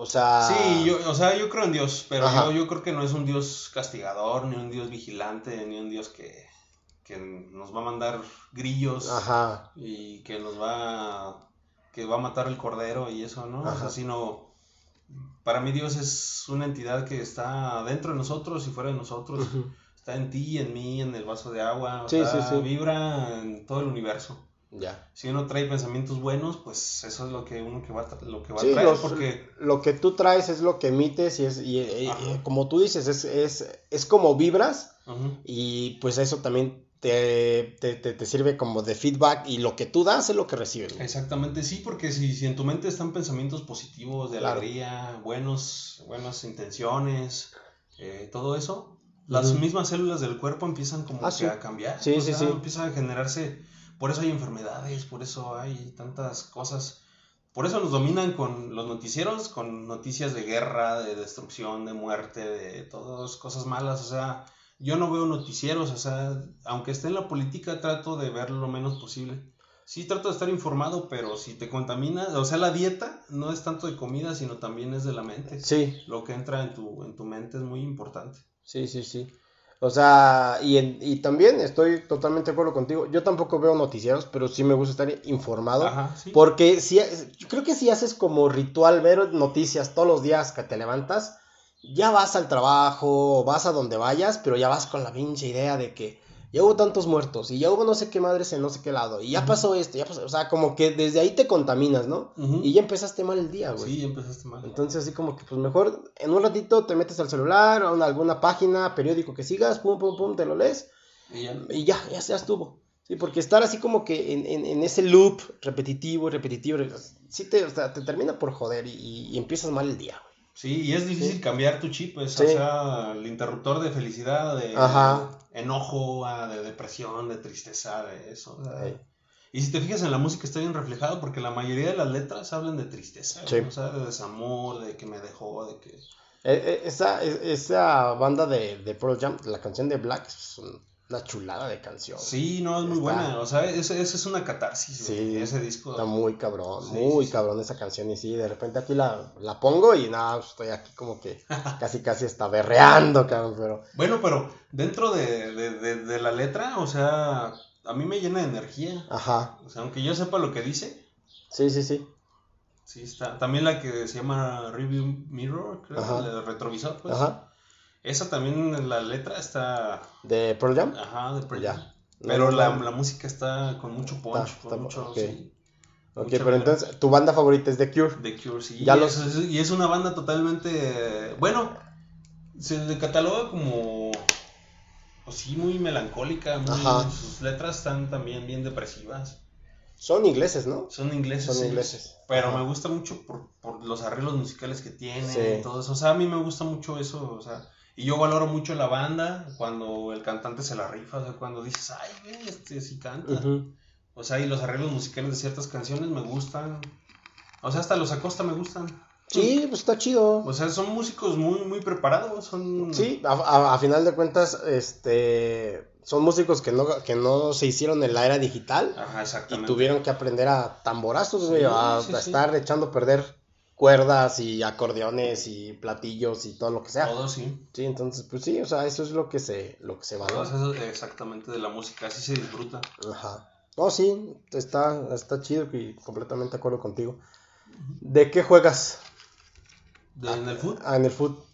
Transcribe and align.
O 0.00 0.06
sea... 0.06 0.48
Sí, 0.48 0.84
yo, 0.84 0.96
o 1.10 1.14
sea, 1.14 1.36
yo 1.36 1.50
creo 1.50 1.64
en 1.64 1.72
Dios, 1.72 2.06
pero 2.08 2.30
yo, 2.32 2.52
yo, 2.52 2.68
creo 2.68 2.84
que 2.84 2.92
no 2.92 3.02
es 3.02 3.12
un 3.12 3.26
Dios 3.26 3.68
castigador, 3.74 4.44
ni 4.44 4.54
un 4.54 4.70
Dios 4.70 4.90
vigilante, 4.90 5.66
ni 5.66 5.76
un 5.76 5.90
Dios 5.90 6.08
que, 6.08 6.46
que 7.02 7.16
nos 7.16 7.74
va 7.74 7.80
a 7.80 7.84
mandar 7.84 8.20
grillos 8.52 9.10
Ajá. 9.10 9.72
y 9.74 10.20
que 10.20 10.38
nos 10.38 10.60
va 10.60 11.48
que 11.92 12.06
va 12.06 12.14
a 12.14 12.20
matar 12.20 12.46
el 12.46 12.56
cordero 12.56 13.10
y 13.10 13.24
eso, 13.24 13.46
¿no? 13.46 13.62
O 13.62 13.76
sea, 13.76 13.90
sino 13.90 14.52
para 15.42 15.60
mí 15.60 15.72
Dios 15.72 15.96
es 15.96 16.48
una 16.48 16.66
entidad 16.66 17.04
que 17.04 17.20
está 17.20 17.82
dentro 17.82 18.12
de 18.12 18.18
nosotros 18.18 18.68
y 18.68 18.70
fuera 18.70 18.90
de 18.90 18.96
nosotros. 18.96 19.48
Está 19.96 20.14
en 20.14 20.30
ti, 20.30 20.58
en 20.58 20.72
mí, 20.74 21.02
en 21.02 21.12
el 21.16 21.24
vaso 21.24 21.50
de 21.50 21.60
agua, 21.60 22.04
o 22.04 22.08
sea, 22.08 22.60
vibra 22.62 23.40
en 23.40 23.66
todo 23.66 23.80
el 23.80 23.88
universo. 23.88 24.47
Ya. 24.70 25.08
Si 25.14 25.28
uno 25.28 25.46
trae 25.46 25.64
pensamientos 25.66 26.20
buenos, 26.20 26.58
pues 26.58 27.04
eso 27.04 27.26
es 27.26 27.32
lo 27.32 27.44
que 27.44 27.62
uno 27.62 27.82
que 27.82 27.92
va, 27.92 28.06
lo 28.22 28.42
que 28.42 28.52
va 28.52 28.60
a 28.60 28.64
traer. 28.64 28.96
porque... 29.00 29.48
Lo 29.58 29.80
que 29.80 29.94
tú 29.94 30.14
traes 30.14 30.48
es 30.48 30.60
lo 30.60 30.78
que 30.78 30.88
emites 30.88 31.40
y 31.40 31.46
es, 31.46 31.60
y, 31.64 32.10
como 32.42 32.68
tú 32.68 32.80
dices, 32.80 33.08
es, 33.08 33.24
es, 33.24 33.68
es 33.90 34.06
como 34.06 34.36
vibras 34.36 34.94
y 35.44 35.98
pues 36.00 36.18
eso 36.18 36.38
también 36.38 36.84
te, 37.00 37.76
te, 37.80 37.94
te, 37.94 38.26
sirve 38.26 38.56
como 38.56 38.82
de 38.82 38.94
feedback 38.94 39.48
y 39.48 39.58
lo 39.58 39.76
que 39.76 39.86
tú 39.86 40.04
das 40.04 40.30
es 40.30 40.36
lo 40.36 40.46
que 40.46 40.56
recibes. 40.56 40.98
Exactamente, 41.00 41.62
sí, 41.62 41.80
porque 41.82 42.12
si, 42.12 42.34
si 42.34 42.46
en 42.46 42.56
tu 42.56 42.64
mente 42.64 42.88
están 42.88 43.12
pensamientos 43.12 43.62
positivos, 43.62 44.32
de 44.32 44.38
alegría, 44.38 45.20
buenos, 45.22 46.02
buenas 46.06 46.42
intenciones, 46.44 47.52
eh, 47.98 48.28
todo 48.32 48.56
eso, 48.56 48.98
Las 49.28 49.52
mismas 49.54 49.88
células 49.88 50.20
del 50.20 50.38
cuerpo 50.38 50.66
empiezan 50.66 51.04
como 51.04 51.20
ah, 51.22 51.30
que 51.36 51.46
a 51.46 51.60
cambiar. 51.60 52.02
Sí, 52.02 52.20
sí, 52.20 52.32
sí. 52.34 52.44
Empieza 52.44 52.84
a 52.84 52.90
generarse. 52.90 53.62
Por 53.98 54.10
eso 54.10 54.20
hay 54.20 54.30
enfermedades, 54.30 55.04
por 55.04 55.22
eso 55.22 55.56
hay 55.56 55.92
tantas 55.96 56.44
cosas. 56.44 57.02
Por 57.52 57.66
eso 57.66 57.80
nos 57.80 57.90
dominan 57.90 58.32
con 58.32 58.74
los 58.74 58.86
noticieros, 58.86 59.48
con 59.48 59.88
noticias 59.88 60.34
de 60.34 60.42
guerra, 60.42 61.00
de 61.00 61.16
destrucción, 61.16 61.84
de 61.84 61.94
muerte, 61.94 62.48
de 62.48 62.82
todas 62.84 63.36
cosas 63.36 63.66
malas. 63.66 64.00
O 64.02 64.08
sea, 64.08 64.44
yo 64.78 64.96
no 64.96 65.10
veo 65.10 65.26
noticieros, 65.26 65.90
o 65.90 65.96
sea, 65.96 66.44
aunque 66.64 66.92
esté 66.92 67.08
en 67.08 67.14
la 67.14 67.26
política, 67.26 67.80
trato 67.80 68.16
de 68.16 68.30
ver 68.30 68.50
lo 68.50 68.68
menos 68.68 69.00
posible. 69.00 69.52
Sí, 69.84 70.04
trato 70.04 70.28
de 70.28 70.34
estar 70.34 70.50
informado, 70.50 71.08
pero 71.08 71.36
si 71.38 71.54
te 71.54 71.70
contamina, 71.70 72.26
o 72.38 72.44
sea, 72.44 72.58
la 72.58 72.70
dieta 72.70 73.24
no 73.30 73.50
es 73.50 73.64
tanto 73.64 73.86
de 73.86 73.96
comida, 73.96 74.34
sino 74.34 74.58
también 74.58 74.92
es 74.92 75.02
de 75.02 75.14
la 75.14 75.22
mente. 75.22 75.60
Sí. 75.60 76.02
Lo 76.06 76.24
que 76.24 76.34
entra 76.34 76.62
en 76.62 76.74
tu, 76.74 77.02
en 77.04 77.16
tu 77.16 77.24
mente 77.24 77.56
es 77.56 77.62
muy 77.62 77.80
importante. 77.80 78.38
Sí, 78.62 78.86
sí, 78.86 79.02
sí. 79.02 79.32
O 79.80 79.90
sea, 79.90 80.58
y, 80.60 80.76
y 80.78 81.16
también 81.16 81.60
estoy 81.60 82.00
totalmente 82.00 82.50
de 82.50 82.52
acuerdo 82.52 82.72
contigo. 82.72 83.06
Yo 83.10 83.22
tampoco 83.22 83.60
veo 83.60 83.76
noticieros, 83.76 84.26
pero 84.26 84.48
sí 84.48 84.64
me 84.64 84.74
gusta 84.74 85.04
estar 85.04 85.26
informado. 85.26 85.86
Ajá, 85.86 86.16
¿sí? 86.16 86.30
Porque 86.30 86.80
si, 86.80 87.00
yo 87.36 87.48
creo 87.48 87.62
que 87.62 87.76
si 87.76 87.88
haces 87.88 88.14
como 88.14 88.48
ritual 88.48 89.00
ver 89.00 89.32
noticias 89.32 89.94
todos 89.94 90.08
los 90.08 90.22
días 90.22 90.50
que 90.50 90.64
te 90.64 90.76
levantas, 90.76 91.38
ya 91.82 92.10
vas 92.10 92.34
al 92.34 92.48
trabajo, 92.48 93.44
vas 93.44 93.66
a 93.66 93.72
donde 93.72 93.96
vayas, 93.96 94.38
pero 94.38 94.56
ya 94.56 94.68
vas 94.68 94.86
con 94.86 95.04
la 95.04 95.12
pinche 95.12 95.46
idea 95.46 95.76
de 95.76 95.94
que 95.94 96.20
ya 96.52 96.62
hubo 96.62 96.76
tantos 96.76 97.06
muertos 97.06 97.50
y 97.50 97.58
ya 97.58 97.70
hubo 97.70 97.84
no 97.84 97.94
sé 97.94 98.08
qué 98.08 98.20
madres 98.20 98.52
en 98.52 98.62
no 98.62 98.70
sé 98.70 98.80
qué 98.82 98.90
lado 98.90 99.20
y 99.20 99.32
ya 99.32 99.44
pasó 99.44 99.74
esto, 99.74 99.98
ya 99.98 100.06
pasó, 100.06 100.24
o 100.24 100.28
sea, 100.28 100.48
como 100.48 100.74
que 100.74 100.90
desde 100.92 101.20
ahí 101.20 101.30
te 101.30 101.46
contaminas, 101.46 102.06
¿no? 102.06 102.32
Y 102.62 102.72
ya 102.72 102.82
empezaste 102.82 103.24
mal 103.24 103.38
el 103.38 103.50
día, 103.50 103.72
güey. 103.72 103.96
Sí, 103.96 104.04
empezaste 104.04 104.48
mal. 104.48 104.64
Entonces 104.64 105.02
así 105.02 105.12
como 105.12 105.36
que 105.36 105.44
pues 105.44 105.60
mejor 105.60 106.12
en 106.16 106.30
un 106.32 106.42
ratito 106.42 106.86
te 106.86 106.96
metes 106.96 107.20
al 107.20 107.28
celular 107.28 107.82
o 107.82 107.94
en 107.94 108.02
alguna 108.02 108.40
página, 108.40 108.94
periódico 108.94 109.34
que 109.34 109.42
sigas, 109.42 109.78
pum, 109.78 109.98
pum, 109.98 110.16
pum, 110.16 110.36
te 110.36 110.46
lo 110.46 110.54
lees 110.54 110.90
y 111.32 111.42
ya, 111.42 111.62
y 111.68 111.84
ya, 111.84 112.00
ya, 112.10 112.36
estuvo. 112.36 112.80
Sí, 113.02 113.16
porque 113.16 113.40
estar 113.40 113.62
así 113.62 113.78
como 113.78 114.04
que 114.04 114.32
en, 114.32 114.46
en, 114.46 114.66
en 114.66 114.82
ese 114.82 115.02
loop 115.02 115.40
repetitivo, 115.62 116.28
repetitivo, 116.28 116.78
sí 117.28 117.44
te, 117.44 117.64
o 117.64 117.70
sea, 117.70 117.92
te 117.92 118.02
termina 118.02 118.38
por 118.38 118.52
joder 118.52 118.86
y, 118.86 119.28
y 119.30 119.38
empiezas 119.38 119.70
mal 119.70 119.88
el 119.88 119.98
día, 119.98 120.20
Sí, 120.58 120.80
y 120.80 120.94
es 120.94 121.06
difícil 121.06 121.40
cambiar 121.40 121.78
tu 121.78 121.88
chip, 121.88 122.16
pues, 122.16 122.40
o 122.40 122.44
sea, 122.44 123.12
el 123.12 123.24
interruptor 123.28 123.78
de 123.78 123.92
felicidad, 123.92 124.56
de, 124.56 124.72
enojo, 125.52 126.26
de 126.50 126.64
depresión, 126.64 127.28
de 127.28 127.36
tristeza, 127.36 128.04
de 128.04 128.32
eso. 128.32 128.60
Y 129.52 129.62
si 129.62 129.70
te 129.70 129.80
fijas 129.80 130.02
en 130.02 130.10
la 130.10 130.18
música 130.18 130.48
está 130.48 130.58
bien 130.58 130.74
reflejado 130.74 131.20
porque 131.20 131.40
la 131.40 131.52
mayoría 131.52 131.90
de 131.92 131.96
las 131.96 132.10
letras 132.10 132.52
hablan 132.52 132.76
de 132.76 132.86
tristeza, 132.86 133.44
o 133.44 133.70
sea, 133.70 133.90
de 133.90 134.06
desamor, 134.06 134.84
de 134.84 134.96
que 134.96 135.06
me 135.06 135.20
dejó, 135.20 135.64
de 135.64 135.78
que... 135.78 135.96
E, 136.42 136.54
e, 136.54 136.88
esa, 136.88 137.22
e, 137.22 137.52
esa 137.52 138.14
banda 138.14 138.46
de, 138.46 138.78
de 138.78 138.94
Pearl 138.96 139.16
Jam, 139.16 139.36
la 139.44 139.60
canción 139.60 139.88
de 139.88 139.98
Black, 139.98 140.26
es 140.26 140.60
una 141.10 141.24
chulada 141.24 141.68
de 141.68 141.80
canción. 141.80 142.18
Sí, 142.18 142.60
no, 142.62 142.78
es 142.80 142.84
muy 142.84 142.98
buena. 142.98 143.38
O 143.38 143.46
sea, 143.46 143.64
esa 143.64 143.94
es 143.94 144.26
una 144.26 144.44
catarsis. 144.44 144.96
Sí, 144.96 145.38
ese 145.38 145.58
disco. 145.58 145.92
Está 145.92 146.04
muy 146.04 146.36
cabrón, 146.36 146.86
muy 146.88 147.26
cabrón 147.28 147.58
esa 147.60 147.78
canción. 147.78 148.10
Y 148.10 148.16
sí, 148.16 148.36
de 148.36 148.46
repente 148.46 148.78
aquí 148.78 148.94
la, 148.94 149.32
la 149.40 149.58
pongo 149.58 149.94
y 149.94 150.10
nada, 150.10 150.38
estoy 150.40 150.68
aquí 150.68 150.92
como 150.94 151.18
que 151.18 151.44
casi, 151.80 152.02
casi 152.02 152.26
está 152.26 152.48
berreando, 152.48 153.26
cabrón. 153.26 153.54
Pero... 153.56 153.84
Bueno, 153.94 154.18
pero 154.20 154.52
dentro 154.70 155.10
de, 155.12 155.52
de, 155.54 155.96
de, 156.04 156.20
la 156.20 156.30
letra, 156.30 156.78
o 156.78 156.86
sea, 156.86 157.54
a 157.84 157.94
mí 157.94 158.04
me 158.04 158.20
llena 158.20 158.40
de 158.40 158.48
energía. 158.48 159.06
Ajá. 159.08 159.58
O 159.64 159.70
sea, 159.70 159.82
aunque 159.82 160.02
yo 160.02 160.14
sepa 160.14 160.38
lo 160.38 160.52
que 160.52 160.60
dice. 160.60 161.08
Sí, 161.50 161.70
sí, 161.70 161.82
sí. 161.82 162.06
Sí, 162.84 163.02
está. 163.02 163.38
También 163.38 163.64
la 163.64 163.80
que 163.80 164.08
se 164.08 164.18
llama 164.18 164.70
Review 164.72 165.24
Mirror, 165.30 165.82
creo, 165.86 166.18
el 166.18 166.44
retrovisor, 166.44 166.98
pues. 167.00 167.14
Ajá. 167.14 167.47
Esa 168.02 168.30
también 168.30 168.88
la 168.88 169.00
letra 169.00 169.38
está. 169.38 170.02
¿De 170.22 170.54
Pearl 170.54 170.74
Jam? 170.74 170.94
Ajá, 170.96 171.34
de 171.34 171.46
Pearl 171.46 171.62
Jam. 171.62 171.92
Pero 172.20 172.50
la, 172.50 172.76
la, 172.76 172.90
música 172.90 173.26
está 173.26 173.78
con 173.80 173.92
mucho 173.92 174.20
punch, 174.20 174.58
con 174.60 174.82
mucho. 174.82 175.12
Sí, 175.14 175.52
ok, 176.14 176.28
pero 176.30 176.56
entonces, 176.56 176.98
¿tu 176.98 177.10
banda 177.10 177.32
favorita 177.32 177.70
es 177.70 177.78
The 177.78 177.92
Cure? 177.92 178.16
The 178.22 178.36
Cure, 178.36 178.60
sí. 178.60 178.84
Ya 178.84 178.96
y, 178.96 179.00
los... 179.00 179.18
es, 179.18 179.36
y 179.48 179.58
es 179.58 179.70
una 179.70 179.86
banda 179.86 180.14
totalmente. 180.14 181.34
Bueno, 181.38 181.76
se 182.58 182.78
le 182.78 182.98
cataloga 182.98 183.50
como. 183.50 184.10
Pues 185.24 185.36
sí, 185.36 185.56
muy 185.56 185.78
melancólica. 185.78 186.58
Muy, 186.58 187.12
sus 187.12 187.40
letras 187.40 187.78
están 187.78 188.10
también 188.10 188.46
bien 188.46 188.64
depresivas. 188.64 189.42
Son 189.94 190.24
ingleses, 190.26 190.66
¿no? 190.66 190.88
Son 190.90 191.12
ingleses. 191.12 191.56
Son 191.56 191.66
ingleses. 191.66 192.16
Pero 192.26 192.56
me 192.56 192.64
gusta 192.64 192.88
mucho 192.88 193.26
por, 193.26 193.48
por, 193.60 193.84
los 193.84 194.02
arreglos 194.02 194.34
musicales 194.34 194.80
que 194.80 194.90
tienen 194.90 195.58
y 195.58 195.62
todo 195.62 195.80
eso. 195.80 195.92
O 195.92 195.96
sea, 195.96 196.10
a 196.10 196.14
mí 196.14 196.26
me 196.26 196.40
gusta 196.40 196.64
mucho 196.64 196.98
eso. 196.98 197.32
O 197.32 197.42
sea, 197.42 197.68
y 197.98 198.04
yo 198.04 198.16
valoro 198.16 198.46
mucho 198.46 198.76
la 198.76 198.86
banda 198.86 199.48
cuando 199.58 200.12
el 200.12 200.22
cantante 200.22 200.62
se 200.62 200.76
la 200.76 200.86
rifa, 200.86 201.18
o 201.18 201.24
sea, 201.24 201.32
cuando 201.32 201.64
dices, 201.64 201.90
ay, 201.90 202.10
ve, 202.24 202.38
este 202.48 202.80
sí 202.80 203.00
canta. 203.00 203.42
O 204.14 204.22
sea, 204.22 204.38
y 204.38 204.46
los 204.46 204.62
arreglos 204.62 204.92
musicales 204.92 205.32
de 205.32 205.36
ciertas 205.36 205.66
canciones 205.66 206.08
me 206.08 206.20
gustan. 206.20 206.80
O 207.60 207.72
sea, 207.72 207.80
hasta 207.80 207.96
los 207.96 208.12
Acosta 208.12 208.44
me 208.44 208.52
gustan. 208.52 208.86
Sí, 209.26 209.64
pues 209.68 209.80
está 209.80 209.98
chido. 209.98 210.44
O 210.44 210.52
sea, 210.52 210.68
son 210.68 210.90
músicos 210.90 211.36
muy, 211.36 211.64
muy 211.64 211.80
preparados. 211.80 212.44
Son... 212.44 212.94
Sí, 212.94 213.20
a, 213.24 213.74
a, 213.74 213.78
final 213.80 214.04
de 214.04 214.12
cuentas, 214.12 214.62
este, 214.64 215.90
son 216.04 216.22
músicos 216.22 216.62
que 216.62 216.70
no, 216.70 216.86
que 217.04 217.16
no 217.16 217.52
se 217.52 217.66
hicieron 217.66 218.04
en 218.04 218.14
la 218.14 218.24
era 218.26 218.38
digital. 218.38 218.94
Ajá, 218.96 219.22
exactamente. 219.22 219.72
Y 219.72 219.74
tuvieron 219.74 220.04
que 220.04 220.10
aprender 220.10 220.46
a 220.46 220.84
tamborazos, 220.84 221.48
güey, 221.48 221.64
a, 221.64 221.98
estar 221.98 222.54
echando 222.54 222.86
a 222.86 222.90
perder 222.92 223.37
cuerdas 223.78 224.40
y 224.40 224.64
acordeones 224.64 225.46
y 225.46 225.72
platillos 225.72 226.44
y 226.46 226.58
todo 226.58 226.70
lo 226.70 226.82
que 226.82 226.90
sea. 226.90 227.06
Todo, 227.06 227.28
sí. 227.28 227.68
Sí, 227.72 227.84
entonces, 227.84 228.26
pues 228.28 228.42
sí, 228.42 228.60
o 228.60 228.66
sea, 228.66 228.84
eso 228.84 229.04
es 229.04 229.12
lo 229.12 229.28
que 229.28 229.38
se, 229.38 229.78
lo 229.80 230.00
que 230.00 230.04
se 230.04 230.16
valora. 230.16 230.48
Eso 230.48 230.74
exactamente 230.74 231.52
de 231.52 231.60
la 231.60 231.68
música, 231.68 232.08
así 232.08 232.20
se 232.20 232.34
disfruta. 232.34 232.80
Ajá. 233.08 233.48
No, 233.76 233.88
sí, 233.90 234.36
está, 234.50 235.14
está 235.14 235.40
chido 235.40 235.68
y 235.72 235.94
completamente 235.94 236.52
de 236.52 236.58
acuerdo 236.58 236.80
contigo. 236.80 237.20
¿De 238.00 238.32
qué 238.32 238.42
juegas? 238.42 238.98
¿De, 240.16 240.32
¿En 240.32 240.48
el 240.48 240.58
fútbol? 240.58 240.78
Ah, 240.84 240.96
en 240.96 241.04
el 241.04 241.12
fútbol. 241.12 241.44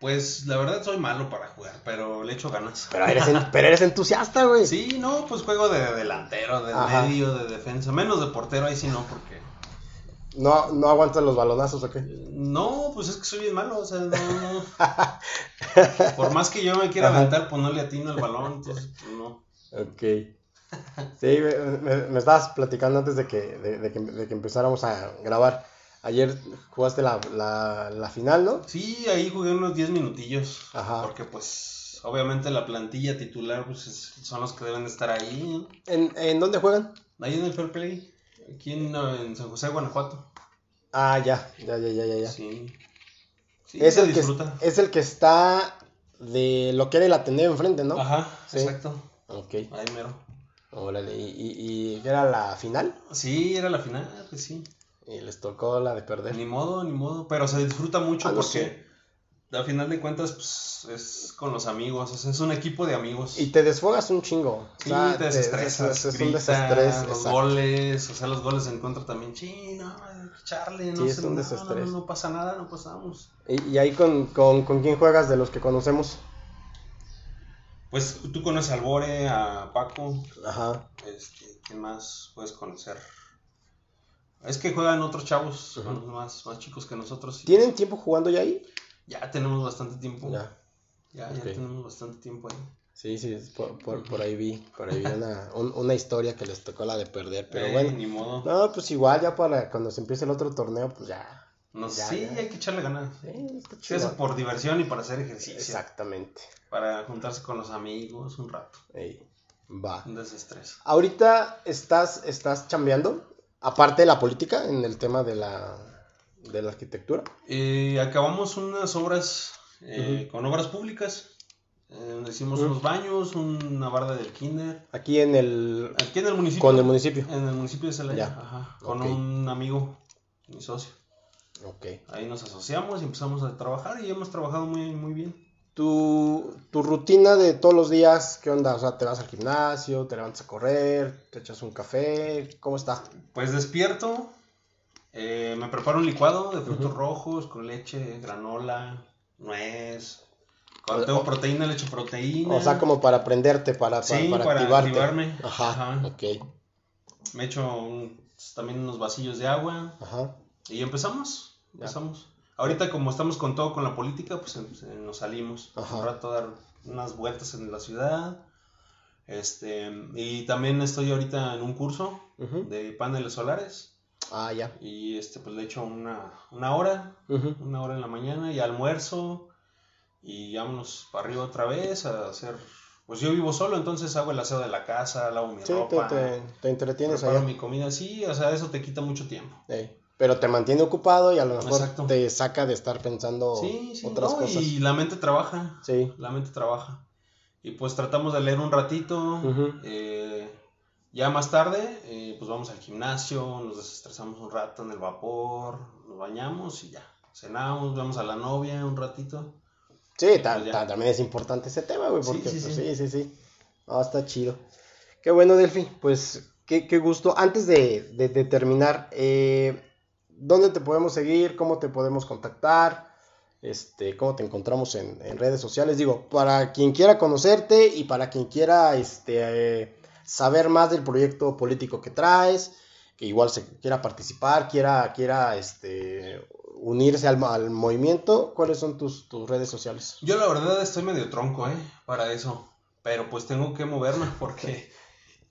Pues 0.00 0.46
la 0.46 0.56
verdad 0.56 0.82
soy 0.82 0.96
malo 0.96 1.28
para 1.28 1.48
jugar, 1.48 1.74
pero 1.84 2.24
le 2.24 2.32
echo 2.32 2.48
ganas. 2.48 2.88
Pero 2.90 3.06
eres, 3.06 3.24
pero 3.52 3.68
eres 3.68 3.82
entusiasta, 3.82 4.44
güey. 4.44 4.66
Sí, 4.66 4.96
no, 4.98 5.26
pues 5.26 5.42
juego 5.42 5.68
de 5.68 5.94
delantero, 5.94 6.62
de 6.62 6.74
medio, 6.74 7.34
de 7.34 7.48
defensa. 7.48 7.92
Menos 7.92 8.20
de 8.20 8.28
portero, 8.28 8.64
ahí 8.64 8.76
sí 8.76 8.88
no, 8.88 9.04
porque 9.04 9.35
¿No, 10.36 10.70
¿No 10.72 10.88
aguantan 10.88 11.24
los 11.24 11.34
balonazos 11.34 11.82
o 11.82 11.90
qué? 11.90 12.00
No, 12.30 12.92
pues 12.94 13.08
es 13.08 13.16
que 13.16 13.24
soy 13.24 13.40
bien 13.40 13.54
malo, 13.54 13.78
o 13.78 13.84
sea, 13.84 14.00
no, 14.00 14.16
Por 16.16 16.32
más 16.32 16.50
que 16.50 16.62
yo 16.62 16.76
me 16.76 16.90
quiera 16.90 17.08
aventar, 17.08 17.48
pues 17.48 17.60
no 17.60 17.72
le 17.72 17.80
atino 17.80 18.12
el 18.12 18.20
balón, 18.20 18.54
entonces, 18.54 18.90
pues 18.98 19.12
no. 19.12 19.44
Ok. 19.72 20.02
Sí, 21.18 21.38
me, 22.10 22.18
estabas 22.18 22.50
platicando 22.50 22.98
antes 22.98 23.16
de 23.16 23.26
que, 23.26 23.40
de, 23.40 23.92
que, 23.92 24.00
de 24.00 24.28
que 24.28 24.34
empezáramos 24.34 24.84
a 24.84 25.12
grabar. 25.24 25.64
Ayer 26.02 26.38
jugaste 26.70 27.02
la, 27.02 27.20
la, 27.32 27.90
la, 27.90 28.08
final, 28.08 28.44
¿no? 28.44 28.62
Sí, 28.66 29.06
ahí 29.08 29.30
jugué 29.30 29.52
unos 29.52 29.74
10 29.74 29.90
minutillos. 29.90 30.68
Ajá. 30.72 31.02
Porque 31.02 31.24
pues 31.24 32.00
obviamente 32.04 32.50
la 32.50 32.64
plantilla 32.64 33.18
titular 33.18 33.64
pues 33.64 33.80
son 34.22 34.40
los 34.40 34.52
que 34.52 34.64
deben 34.64 34.86
estar 34.86 35.10
ahí. 35.10 35.66
¿En, 35.86 36.12
¿En 36.16 36.38
dónde 36.38 36.58
juegan? 36.58 36.92
Ahí 37.20 37.34
en 37.34 37.44
el 37.44 37.52
Fair 37.52 37.72
Play. 37.72 38.14
Aquí 38.54 38.72
en, 38.72 38.92
San 39.36 39.50
José, 39.50 39.68
Guanajuato. 39.68 40.24
Ah, 40.92 41.18
ya, 41.18 41.52
ya, 41.58 41.78
ya, 41.78 41.88
ya, 41.88 42.16
ya. 42.16 42.30
Sí. 42.30 42.72
es, 43.74 43.96
el 43.98 44.14
que, 44.14 44.20
es 44.60 44.78
el 44.78 44.90
que 44.90 45.00
está 45.00 45.76
de 46.18 46.72
lo 46.74 46.88
que 46.88 46.98
era 46.98 47.06
el 47.06 47.12
Ateneo 47.12 47.50
enfrente, 47.50 47.84
¿no? 47.84 47.98
Ajá, 47.98 48.28
exacto. 48.52 48.94
Ok. 49.26 49.54
Ahí 49.54 49.86
mero. 49.94 50.14
Órale, 50.72 51.16
¿y, 51.16 51.24
y, 51.24 52.02
era 52.06 52.24
la 52.30 52.54
final? 52.56 52.94
Sí, 53.12 53.56
era 53.56 53.70
la 53.70 53.78
final, 53.78 54.26
pues 54.28 54.44
sí. 54.44 54.62
Y 55.06 55.20
les 55.20 55.40
tocó 55.40 55.80
la 55.80 55.94
de 55.94 56.02
perder. 56.02 56.34
Ni 56.36 56.44
modo, 56.44 56.84
ni 56.84 56.92
modo, 56.92 57.28
pero 57.28 57.48
se 57.48 57.64
disfruta 57.64 58.00
mucho 58.00 58.28
ah, 58.28 58.32
porque 58.34 58.85
al 59.52 59.64
final 59.64 59.88
de 59.88 60.00
cuentas, 60.00 60.32
pues 60.32 60.86
es 60.92 61.32
con 61.32 61.52
los 61.52 61.66
amigos, 61.66 62.10
o 62.10 62.16
sea, 62.16 62.30
es 62.30 62.40
un 62.40 62.50
equipo 62.50 62.86
de 62.86 62.94
amigos. 62.94 63.38
Y 63.38 63.46
te 63.52 63.62
desfogas 63.62 64.10
un 64.10 64.22
chingo. 64.22 64.66
Sí, 64.78 64.90
te 64.90 65.24
desestresas. 65.24 66.04
Es, 66.04 66.20
un 66.20 66.32
desestrés. 66.32 67.06
Los 67.06 67.24
goles, 67.24 68.10
o 68.10 68.14
sea, 68.14 68.26
los 68.26 68.42
goles 68.42 68.66
en 68.66 68.80
contra 68.80 69.04
también. 69.04 69.34
chino 69.34 69.94
Charlie, 70.44 70.92
no, 70.92 71.08
sé, 71.08 71.26
un 71.26 71.36
desestrés. 71.36 71.90
No, 71.90 72.06
pasa 72.06 72.30
nada, 72.30 72.56
no 72.56 72.68
pasamos. 72.68 73.30
¿Y, 73.48 73.62
y 73.70 73.78
ahí 73.78 73.92
con, 73.92 74.26
con, 74.26 74.62
con, 74.64 74.82
quién 74.82 74.98
juegas 74.98 75.28
de 75.28 75.36
los 75.36 75.50
que 75.50 75.60
conocemos? 75.60 76.18
Pues 77.90 78.20
tú 78.32 78.42
conoces 78.42 78.72
a 78.72 78.74
Albore, 78.74 79.28
a 79.28 79.70
Paco. 79.72 80.22
Ajá. 80.44 80.88
Este, 81.06 81.60
¿Quién 81.64 81.80
más 81.80 82.32
puedes 82.34 82.52
conocer? 82.52 82.96
Es 84.44 84.58
que 84.58 84.72
juegan 84.72 85.02
otros 85.02 85.24
chavos, 85.24 85.80
más, 86.06 86.46
más 86.46 86.58
chicos 86.58 86.86
que 86.86 86.94
nosotros. 86.94 87.42
¿Tienen 87.44 87.74
tiempo 87.74 87.96
jugando 87.96 88.30
ya 88.30 88.40
ahí? 88.40 88.62
Ya 89.06 89.30
tenemos 89.30 89.62
bastante 89.62 89.96
tiempo. 89.96 90.30
Ya. 90.30 90.56
Ya, 91.12 91.32
ya 91.32 91.42
tenemos 91.42 91.84
bastante 91.84 92.18
tiempo 92.18 92.48
ahí. 92.50 92.56
Sí, 92.92 93.18
sí, 93.18 93.38
por, 93.54 93.78
por, 93.78 94.02
por 94.08 94.22
ahí 94.22 94.36
vi, 94.36 94.56
por 94.74 94.88
ahí 94.88 95.00
vi 95.00 95.06
una, 95.06 95.50
una 95.54 95.94
historia 95.94 96.34
que 96.34 96.46
les 96.46 96.64
tocó 96.64 96.86
la 96.86 96.96
de 96.96 97.04
perder, 97.06 97.48
pero 97.50 97.66
eh, 97.66 97.72
bueno. 97.72 97.90
Ni 97.92 98.06
modo. 98.06 98.42
No, 98.44 98.72
pues 98.72 98.90
igual 98.90 99.20
ya 99.20 99.36
para 99.36 99.70
cuando 99.70 99.90
se 99.90 100.00
empiece 100.00 100.24
el 100.24 100.30
otro 100.30 100.54
torneo, 100.54 100.88
pues 100.88 101.08
ya. 101.08 101.46
No, 101.74 101.90
sí, 101.90 102.24
hay 102.24 102.48
que 102.48 102.56
echarle 102.56 102.80
ganas. 102.80 103.10
Sí, 103.82 103.94
Eso 103.94 104.14
por 104.14 104.34
diversión 104.34 104.80
y 104.80 104.84
para 104.84 105.02
hacer 105.02 105.20
ejercicio. 105.20 105.58
Exactamente. 105.58 106.40
Para 106.70 107.04
juntarse 107.04 107.42
con 107.42 107.58
los 107.58 107.68
amigos 107.70 108.38
un 108.38 108.48
rato. 108.48 108.78
va. 109.68 110.02
Un 110.06 110.14
desestrés. 110.14 110.78
Ahorita 110.84 111.60
estás, 111.66 112.22
estás 112.24 112.68
chambeando, 112.68 113.30
aparte 113.60 114.02
de 114.02 114.06
la 114.06 114.18
política, 114.18 114.64
en 114.64 114.86
el 114.86 114.96
tema 114.96 115.22
de 115.22 115.34
la, 115.34 115.95
de 116.52 116.62
la 116.62 116.70
arquitectura. 116.70 117.24
Eh, 117.48 118.00
acabamos 118.00 118.56
unas 118.56 118.94
obras 118.96 119.52
eh, 119.82 120.28
con 120.30 120.44
obras 120.46 120.66
públicas. 120.68 121.30
Eh, 121.88 122.24
hicimos 122.28 122.60
unos 122.60 122.82
baños, 122.82 123.34
una 123.34 123.88
barda 123.88 124.16
del 124.16 124.32
kinder. 124.32 124.86
Aquí 124.92 125.20
en 125.20 125.36
el... 125.36 125.94
Aquí 126.02 126.18
en 126.18 126.26
el 126.26 126.34
municipio. 126.34 126.60
Con 126.60 126.76
el 126.76 126.84
municipio. 126.84 127.24
En 127.30 127.48
el 127.48 127.54
municipio 127.54 127.88
de 127.88 127.94
Celaya. 127.94 128.26
Ajá, 128.26 128.76
con 128.82 129.02
un 129.02 129.48
amigo, 129.48 129.96
mi 130.48 130.60
socio. 130.60 130.90
Ok. 131.64 131.86
Ahí 132.08 132.26
nos 132.26 132.42
asociamos 132.42 133.02
y 133.02 133.04
empezamos 133.04 133.42
a 133.42 133.56
trabajar 133.56 134.04
y 134.04 134.10
hemos 134.10 134.30
trabajado 134.30 134.66
muy, 134.66 134.90
muy 134.90 135.14
bien. 135.14 135.46
Tu, 135.74 136.56
tu 136.70 136.82
rutina 136.82 137.36
de 137.36 137.52
todos 137.52 137.74
los 137.74 137.90
días, 137.90 138.40
¿qué 138.42 138.50
onda? 138.50 138.74
O 138.74 138.78
sea, 138.78 138.96
¿te 138.96 139.04
vas 139.04 139.18
al 139.20 139.28
gimnasio, 139.28 140.06
te 140.06 140.16
levantas 140.16 140.40
a 140.40 140.46
correr, 140.46 141.26
te 141.30 141.38
echas 141.40 141.62
un 141.62 141.70
café? 141.70 142.48
¿Cómo 142.60 142.76
está? 142.76 143.04
Pues 143.34 143.52
despierto, 143.52 144.30
eh, 145.18 145.56
me 145.56 145.68
preparo 145.68 145.98
un 145.98 146.04
licuado 146.04 146.50
de 146.50 146.60
frutos 146.60 146.92
rojos 146.92 147.46
con 147.46 147.66
leche, 147.66 148.20
granola, 148.20 149.02
nuez. 149.38 150.22
Cuando 150.86 151.06
tengo 151.06 151.24
proteína, 151.24 151.66
le 151.66 151.72
echo 151.72 151.86
proteína. 151.86 152.54
O 152.54 152.60
sea, 152.60 152.78
como 152.78 153.00
para 153.00 153.24
prenderte, 153.24 153.72
para, 153.72 154.02
para, 154.02 154.78
activarme. 154.78 155.34
Ajá, 155.42 156.02
ok. 156.04 156.22
Me 157.32 157.44
echo 157.44 158.10
también 158.54 158.80
unos 158.80 158.98
vasillos 158.98 159.38
de 159.38 159.48
agua. 159.48 159.96
Ajá. 160.02 160.36
Y 160.68 160.82
empezamos, 160.82 161.62
empezamos. 161.72 162.28
Ahorita 162.58 162.90
como 162.90 163.10
estamos 163.10 163.38
con 163.38 163.54
todo 163.54 163.72
con 163.72 163.84
la 163.84 163.96
política, 163.96 164.38
pues 164.38 164.56
em, 164.56 164.66
nos 165.04 165.18
salimos 165.18 165.72
un 165.76 166.04
rato 166.04 166.30
a 166.30 166.34
dar 166.34 166.48
unas 166.84 167.16
vueltas 167.16 167.54
en 167.54 167.72
la 167.72 167.80
ciudad. 167.80 168.44
Este, 169.26 169.90
y 170.14 170.44
también 170.44 170.82
estoy 170.82 171.10
ahorita 171.10 171.54
en 171.54 171.62
un 171.62 171.72
curso 171.72 172.20
de 172.36 172.92
paneles 172.92 173.32
solares. 173.32 173.95
Ah, 174.32 174.52
ya. 174.52 174.76
Y 174.80 175.18
este, 175.18 175.40
pues 175.40 175.54
le 175.56 175.62
echo 175.62 175.82
una, 175.82 176.32
una 176.50 176.74
hora, 176.74 177.16
una 177.28 177.82
hora 177.82 177.94
en 177.94 178.00
la 178.00 178.06
mañana 178.06 178.52
y 178.52 178.60
almuerzo 178.60 179.48
y 180.22 180.56
vámonos 180.56 181.08
para 181.12 181.26
arriba 181.28 181.44
otra 181.44 181.66
vez 181.66 182.06
a 182.06 182.28
hacer 182.28 182.56
pues 183.06 183.20
yo 183.20 183.30
vivo 183.30 183.52
solo, 183.52 183.76
entonces 183.76 184.16
hago 184.16 184.32
el 184.32 184.38
aseo 184.40 184.58
de 184.58 184.66
la 184.66 184.84
casa, 184.84 185.30
lavo 185.30 185.54
mi 185.54 185.62
ropa. 185.62 186.08
Te, 186.08 186.42
te, 186.60 186.68
entretienes 186.68 187.22
allá. 187.22 187.38
mi 187.40 187.56
comida, 187.56 187.92
sí, 187.92 188.24
o 188.24 188.34
sea, 188.34 188.50
eso 188.50 188.66
te 188.70 188.82
quita 188.82 189.00
mucho 189.00 189.28
tiempo. 189.28 189.56
Pero 190.16 190.40
te 190.40 190.48
mantiene 190.48 190.82
ocupado 190.82 191.32
y 191.32 191.38
a 191.38 191.44
lo 191.44 191.62
mejor 191.62 192.06
te 192.08 192.28
saca 192.30 192.66
de 192.66 192.74
estar 192.74 193.00
pensando 193.00 193.56
sí, 193.56 193.92
sí, 193.94 194.06
otras 194.06 194.34
cosas. 194.34 194.62
Y 194.62 194.80
la 194.80 194.92
mente 194.92 195.16
trabaja. 195.16 195.78
Sí. 195.82 196.12
La 196.18 196.30
mente 196.30 196.50
trabaja. 196.50 197.06
Y 197.62 197.72
pues 197.72 197.94
tratamos 197.94 198.32
de 198.32 198.40
leer 198.40 198.58
un 198.58 198.72
ratito. 198.72 199.40
Eh, 199.84 200.50
ya 201.16 201.30
más 201.30 201.50
tarde, 201.50 201.78
eh, 202.04 202.36
pues 202.38 202.50
vamos 202.50 202.68
al 202.68 202.78
gimnasio, 202.78 203.62
nos 203.64 203.78
desestresamos 203.78 204.38
un 204.38 204.50
rato 204.50 204.82
en 204.82 204.90
el 204.90 204.98
vapor, 204.98 205.78
nos 206.06 206.18
bañamos 206.18 206.84
y 206.84 206.90
ya. 206.90 207.10
Cenamos, 207.32 207.96
vamos 207.96 208.18
a 208.18 208.22
la 208.22 208.36
novia 208.36 208.84
un 208.84 208.98
ratito. 208.98 209.54
Sí, 210.18 210.26
pues 210.42 210.42
también 210.42 211.10
es 211.10 211.18
importante 211.18 211.70
ese 211.70 211.82
tema, 211.82 212.10
güey, 212.10 212.22
porque 212.22 212.50
sí, 212.50 212.60
sí, 212.60 212.70
pues, 212.74 212.98
sí. 212.98 213.08
sí, 213.08 213.34
está 213.98 214.26
chido. 214.26 214.56
Qué 215.22 215.30
bueno, 215.30 215.56
Delphi, 215.56 215.88
pues 216.02 216.50
qué, 216.66 216.86
qué 216.86 216.98
gusto. 216.98 217.34
Antes 217.36 217.66
de, 217.66 218.02
de 218.12 218.44
terminar, 218.44 219.08
eh, 219.12 219.82
¿dónde 220.28 220.68
te 220.68 220.80
podemos 220.80 221.14
seguir? 221.14 221.56
¿Cómo 221.56 221.78
te 221.78 221.88
podemos 221.88 222.26
contactar? 222.26 223.06
Este, 223.62 224.16
¿Cómo 224.16 224.36
te 224.36 224.44
encontramos 224.44 224.94
en, 224.94 225.18
redes 225.38 225.60
sociales? 225.60 225.98
Digo, 225.98 226.28
para 226.30 226.72
quien 226.72 226.92
quiera 226.92 227.18
conocerte 227.18 227.88
y 227.88 228.04
para 228.04 228.30
quien 228.30 228.44
quiera 228.44 228.96
este, 228.96 229.95
saber 230.26 230.68
más 230.68 230.90
del 230.90 231.02
proyecto 231.02 231.56
político 231.56 232.00
que 232.00 232.10
traes, 232.10 232.72
que 233.16 233.24
igual 233.24 233.50
se 233.50 233.66
quiera 233.80 234.02
participar, 234.02 234.68
quiera, 234.68 235.12
quiera 235.14 235.56
este, 235.56 236.46
unirse 236.74 237.26
al, 237.26 237.42
al 237.44 237.70
movimiento, 237.70 238.52
¿cuáles 238.54 238.78
son 238.78 238.98
tus, 238.98 239.28
tus 239.28 239.48
redes 239.48 239.70
sociales? 239.70 240.18
Yo 240.20 240.36
la 240.36 240.46
verdad 240.46 240.82
estoy 240.82 241.02
medio 241.02 241.30
tronco, 241.30 241.66
¿eh? 241.66 241.74
Para 242.04 242.32
eso. 242.32 242.68
Pero 243.02 243.30
pues 243.30 243.46
tengo 243.46 243.72
que 243.72 243.84
moverme 243.84 244.26
porque, 244.38 244.90